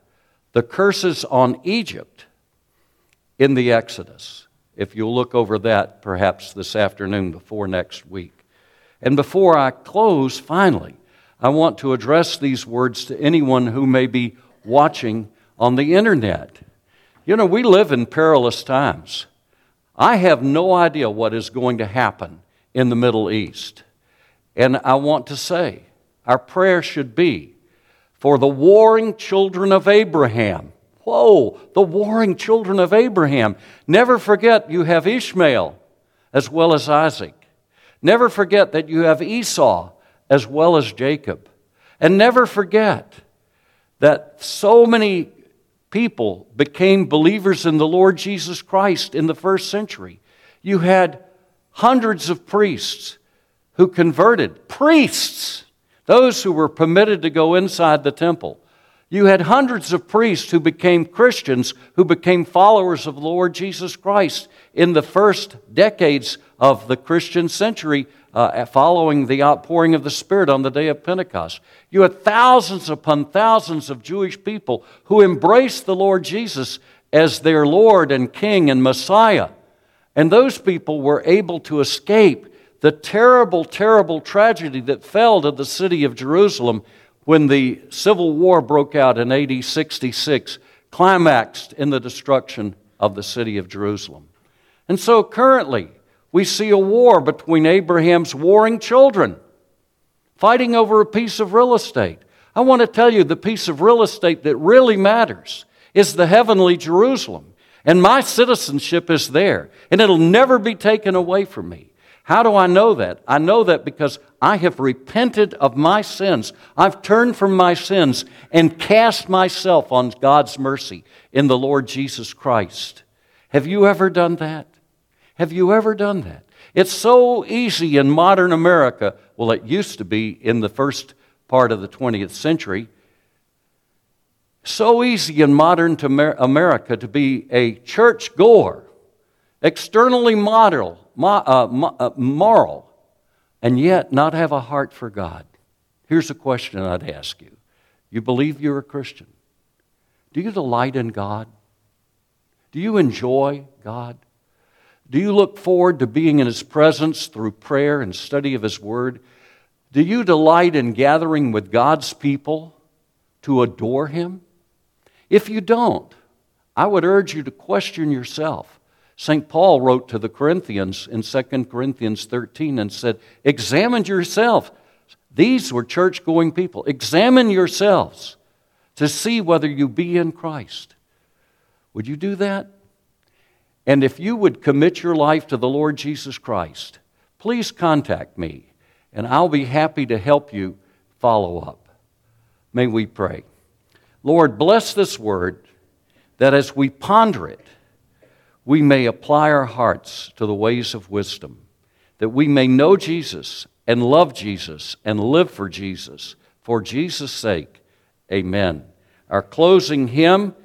the 0.53 0.63
curses 0.63 1.23
on 1.25 1.59
Egypt 1.63 2.25
in 3.39 3.53
the 3.53 3.71
Exodus. 3.71 4.47
If 4.75 4.95
you'll 4.95 5.15
look 5.15 5.35
over 5.35 5.59
that 5.59 6.01
perhaps 6.01 6.53
this 6.53 6.75
afternoon 6.75 7.31
before 7.31 7.67
next 7.67 8.05
week. 8.05 8.42
And 9.03 9.17
before 9.17 9.57
I 9.57 9.71
close, 9.71 10.39
finally, 10.39 10.95
I 11.39 11.49
want 11.49 11.77
to 11.79 11.91
address 11.91 12.37
these 12.37 12.65
words 12.65 13.03
to 13.05 13.19
anyone 13.19 13.67
who 13.67 13.85
may 13.85 14.07
be 14.07 14.37
watching 14.63 15.29
on 15.59 15.75
the 15.75 15.93
internet. 15.93 16.59
You 17.25 17.35
know, 17.35 17.45
we 17.45 17.63
live 17.63 17.91
in 17.91 18.05
perilous 18.05 18.63
times. 18.63 19.25
I 19.95 20.15
have 20.15 20.41
no 20.41 20.73
idea 20.73 21.09
what 21.09 21.33
is 21.33 21.49
going 21.49 21.77
to 21.79 21.85
happen 21.85 22.41
in 22.73 22.87
the 22.87 22.95
Middle 22.95 23.29
East. 23.29 23.83
And 24.55 24.77
I 24.77 24.95
want 24.95 25.27
to 25.27 25.35
say, 25.35 25.83
our 26.25 26.39
prayer 26.39 26.81
should 26.81 27.13
be 27.13 27.55
for 28.13 28.37
the 28.37 28.47
warring 28.47 29.17
children 29.17 29.73
of 29.73 29.85
Abraham. 29.85 30.71
Whoa, 31.01 31.59
the 31.73 31.81
warring 31.81 32.37
children 32.37 32.79
of 32.79 32.93
Abraham. 32.93 33.57
Never 33.85 34.17
forget 34.17 34.71
you 34.71 34.85
have 34.85 35.05
Ishmael 35.05 35.77
as 36.31 36.49
well 36.49 36.73
as 36.73 36.87
Isaac. 36.87 37.42
Never 38.03 38.29
forget 38.29 38.73
that 38.73 38.89
you 38.89 38.99
have 38.99 39.21
Esau 39.21 39.91
as 40.29 40.45
well 40.45 40.75
as 40.75 40.91
Jacob. 40.91 41.49
And 41.99 42.17
never 42.17 42.45
forget 42.45 43.13
that 43.99 44.43
so 44.43 44.85
many 44.85 45.29
people 45.89 46.47
became 46.55 47.07
believers 47.07 47.65
in 47.65 47.77
the 47.77 47.87
Lord 47.87 48.17
Jesus 48.17 48.61
Christ 48.61 49.15
in 49.15 49.27
the 49.27 49.35
first 49.35 49.69
century. 49.69 50.19
You 50.61 50.79
had 50.79 51.23
hundreds 51.71 52.29
of 52.29 52.45
priests 52.45 53.17
who 53.73 53.87
converted, 53.87 54.67
priests, 54.67 55.63
those 56.05 56.43
who 56.43 56.51
were 56.51 56.69
permitted 56.69 57.21
to 57.21 57.29
go 57.29 57.55
inside 57.55 58.03
the 58.03 58.11
temple. 58.11 58.59
You 59.13 59.25
had 59.25 59.41
hundreds 59.41 59.93
of 59.93 60.07
priests 60.07 60.49
who 60.49 60.59
became 60.59 61.05
Christians, 61.05 61.75
who 61.97 62.03
became 62.03 62.45
followers 62.45 63.05
of 63.05 63.13
the 63.13 63.21
Lord 63.21 63.53
Jesus 63.53 63.95
Christ 63.95 64.47
in 64.73 64.93
the 64.93 65.03
first 65.03 65.55
decades 65.71 66.39
of 66.59 66.87
the 66.87 66.97
Christian 66.97 67.47
century 67.47 68.07
uh, 68.33 68.65
following 68.65 69.27
the 69.27 69.43
outpouring 69.43 69.93
of 69.93 70.03
the 70.03 70.09
Spirit 70.09 70.49
on 70.49 70.63
the 70.63 70.71
day 70.71 70.87
of 70.87 71.03
Pentecost. 71.03 71.59
You 71.91 72.01
had 72.01 72.23
thousands 72.23 72.89
upon 72.89 73.29
thousands 73.29 73.91
of 73.91 74.01
Jewish 74.01 74.43
people 74.43 74.83
who 75.03 75.21
embraced 75.21 75.85
the 75.85 75.93
Lord 75.93 76.23
Jesus 76.23 76.79
as 77.11 77.41
their 77.41 77.67
Lord 77.67 78.11
and 78.11 78.33
King 78.33 78.71
and 78.71 78.81
Messiah. 78.81 79.49
And 80.15 80.31
those 80.31 80.57
people 80.57 81.03
were 81.03 81.21
able 81.23 81.59
to 81.59 81.81
escape 81.81 82.47
the 82.79 82.91
terrible, 82.91 83.63
terrible 83.63 84.21
tragedy 84.21 84.81
that 84.81 85.03
fell 85.03 85.39
to 85.43 85.51
the 85.51 85.65
city 85.65 86.03
of 86.03 86.15
Jerusalem 86.15 86.81
when 87.25 87.47
the 87.47 87.81
Civil 87.89 88.33
War 88.33 88.61
broke 88.61 88.95
out 88.95 89.17
in 89.17 89.31
AD 89.31 89.63
66, 89.63 90.59
climaxed 90.91 91.73
in 91.73 91.89
the 91.89 91.99
destruction 91.99 92.75
of 92.99 93.15
the 93.15 93.23
city 93.23 93.57
of 93.57 93.67
Jerusalem. 93.67 94.27
And 94.87 94.99
so 94.99 95.23
currently, 95.23 95.89
we 96.31 96.43
see 96.43 96.69
a 96.69 96.77
war 96.77 97.21
between 97.21 97.65
Abraham's 97.65 98.35
warring 98.35 98.79
children 98.79 99.37
fighting 100.35 100.75
over 100.75 100.99
a 100.99 101.05
piece 101.05 101.39
of 101.39 101.53
real 101.53 101.73
estate. 101.73 102.19
I 102.55 102.61
want 102.61 102.81
to 102.81 102.87
tell 102.87 103.09
you 103.09 103.23
the 103.23 103.35
piece 103.35 103.67
of 103.67 103.81
real 103.81 104.03
estate 104.03 104.43
that 104.43 104.57
really 104.57 104.97
matters 104.97 105.65
is 105.93 106.15
the 106.15 106.27
heavenly 106.27 106.75
Jerusalem. 106.75 107.53
And 107.85 108.01
my 108.01 108.21
citizenship 108.21 109.09
is 109.09 109.29
there, 109.29 109.69
and 109.91 109.99
it'll 110.01 110.17
never 110.17 110.57
be 110.59 110.75
taken 110.75 111.15
away 111.15 111.45
from 111.45 111.69
me. 111.69 111.92
How 112.23 112.41
do 112.41 112.55
I 112.55 112.67
know 112.67 112.93
that? 112.95 113.21
I 113.27 113.37
know 113.37 113.65
that 113.65 113.83
because 113.83 114.17
I 114.41 114.55
have 114.57 114.79
repented 114.79 115.53
of 115.55 115.75
my 115.75 116.01
sins. 116.01 116.53
I've 116.77 117.01
turned 117.01 117.35
from 117.35 117.55
my 117.55 117.73
sins 117.73 118.23
and 118.49 118.79
cast 118.79 119.27
myself 119.27 119.91
on 119.91 120.13
God's 120.21 120.57
mercy 120.57 121.03
in 121.33 121.47
the 121.47 121.57
Lord 121.57 121.87
Jesus 121.87 122.33
Christ. 122.33 123.03
Have 123.49 123.67
you 123.67 123.85
ever 123.85 124.09
done 124.09 124.37
that? 124.37 124.67
Have 125.35 125.51
you 125.51 125.73
ever 125.73 125.93
done 125.93 126.21
that? 126.21 126.45
It's 126.73 126.93
so 126.93 127.45
easy 127.45 127.97
in 127.97 128.09
modern 128.09 128.53
America. 128.53 129.15
Well, 129.35 129.51
it 129.51 129.65
used 129.65 129.97
to 129.97 130.05
be 130.05 130.29
in 130.29 130.61
the 130.61 130.69
first 130.69 131.13
part 131.49 131.71
of 131.73 131.81
the 131.81 131.87
20th 131.89 132.31
century. 132.31 132.87
So 134.63 135.03
easy 135.03 135.41
in 135.41 135.53
modern 135.53 135.97
America 136.01 136.95
to 136.95 137.07
be 137.07 137.47
a 137.51 137.75
church 137.75 138.33
goer, 138.35 138.85
externally 139.63 140.35
uh, 140.35 140.93
uh, 141.17 142.09
moral, 142.17 142.91
and 143.61 143.79
yet 143.79 144.11
not 144.11 144.33
have 144.33 144.51
a 144.51 144.59
heart 144.59 144.93
for 144.93 145.09
God. 145.09 145.45
Here's 146.07 146.29
a 146.29 146.35
question 146.35 146.81
I'd 146.81 147.09
ask 147.09 147.41
you 147.41 147.55
You 148.11 148.21
believe 148.21 148.61
you're 148.61 148.77
a 148.77 148.83
Christian? 148.83 149.27
Do 150.33 150.41
you 150.41 150.51
delight 150.51 150.95
in 150.95 151.07
God? 151.07 151.47
Do 152.71 152.79
you 152.79 152.97
enjoy 152.97 153.65
God? 153.83 154.17
Do 155.09 155.19
you 155.19 155.33
look 155.33 155.57
forward 155.57 155.99
to 155.99 156.07
being 156.07 156.39
in 156.39 156.47
His 156.47 156.63
presence 156.63 157.27
through 157.27 157.51
prayer 157.51 158.01
and 158.01 158.15
study 158.15 158.55
of 158.55 158.63
His 158.63 158.79
Word? 158.79 159.21
Do 159.91 160.01
you 160.01 160.23
delight 160.23 160.75
in 160.75 160.93
gathering 160.93 161.51
with 161.51 161.71
God's 161.71 162.13
people 162.13 162.75
to 163.43 163.61
adore 163.61 164.07
Him? 164.07 164.41
If 165.29 165.49
you 165.49 165.61
don't, 165.61 166.11
I 166.75 166.87
would 166.87 167.05
urge 167.05 167.35
you 167.35 167.43
to 167.43 167.51
question 167.51 168.09
yourself. 168.09 168.79
St. 169.15 169.47
Paul 169.47 169.81
wrote 169.81 170.09
to 170.09 170.19
the 170.19 170.29
Corinthians 170.29 171.07
in 171.09 171.21
2 171.21 171.43
Corinthians 171.65 172.25
13 172.25 172.79
and 172.79 172.91
said, 172.91 173.19
Examine 173.43 174.05
yourself. 174.05 174.71
These 175.33 175.71
were 175.71 175.83
church 175.83 176.23
going 176.23 176.51
people. 176.51 176.83
Examine 176.85 177.49
yourselves 177.49 178.37
to 178.95 179.07
see 179.07 179.41
whether 179.41 179.67
you 179.67 179.87
be 179.87 180.17
in 180.17 180.31
Christ. 180.31 180.95
Would 181.93 182.07
you 182.07 182.15
do 182.15 182.35
that? 182.35 182.67
And 183.85 184.03
if 184.03 184.19
you 184.19 184.35
would 184.35 184.61
commit 184.61 185.03
your 185.03 185.15
life 185.15 185.47
to 185.47 185.57
the 185.57 185.67
Lord 185.67 185.97
Jesus 185.97 186.37
Christ, 186.37 186.99
please 187.37 187.71
contact 187.71 188.37
me 188.37 188.73
and 189.11 189.27
I'll 189.27 189.49
be 189.49 189.65
happy 189.65 190.05
to 190.07 190.17
help 190.17 190.53
you 190.53 190.77
follow 191.19 191.59
up. 191.59 191.87
May 192.73 192.87
we 192.87 193.05
pray. 193.05 193.43
Lord, 194.23 194.57
bless 194.57 194.93
this 194.93 195.19
word 195.19 195.67
that 196.37 196.53
as 196.53 196.75
we 196.75 196.89
ponder 196.89 197.47
it, 197.47 197.65
we 198.65 198.81
may 198.81 199.05
apply 199.05 199.51
our 199.51 199.65
hearts 199.65 200.31
to 200.37 200.45
the 200.45 200.53
ways 200.53 200.93
of 200.93 201.09
wisdom, 201.09 201.65
that 202.19 202.29
we 202.29 202.47
may 202.47 202.67
know 202.67 202.95
Jesus 202.95 203.67
and 203.85 204.03
love 204.03 204.33
Jesus 204.33 204.95
and 205.03 205.19
live 205.19 205.51
for 205.51 205.67
Jesus. 205.67 206.35
For 206.61 206.81
Jesus' 206.81 207.31
sake, 207.31 207.81
amen. 208.31 208.85
Our 209.29 209.41
closing 209.41 210.07
hymn 210.07 210.55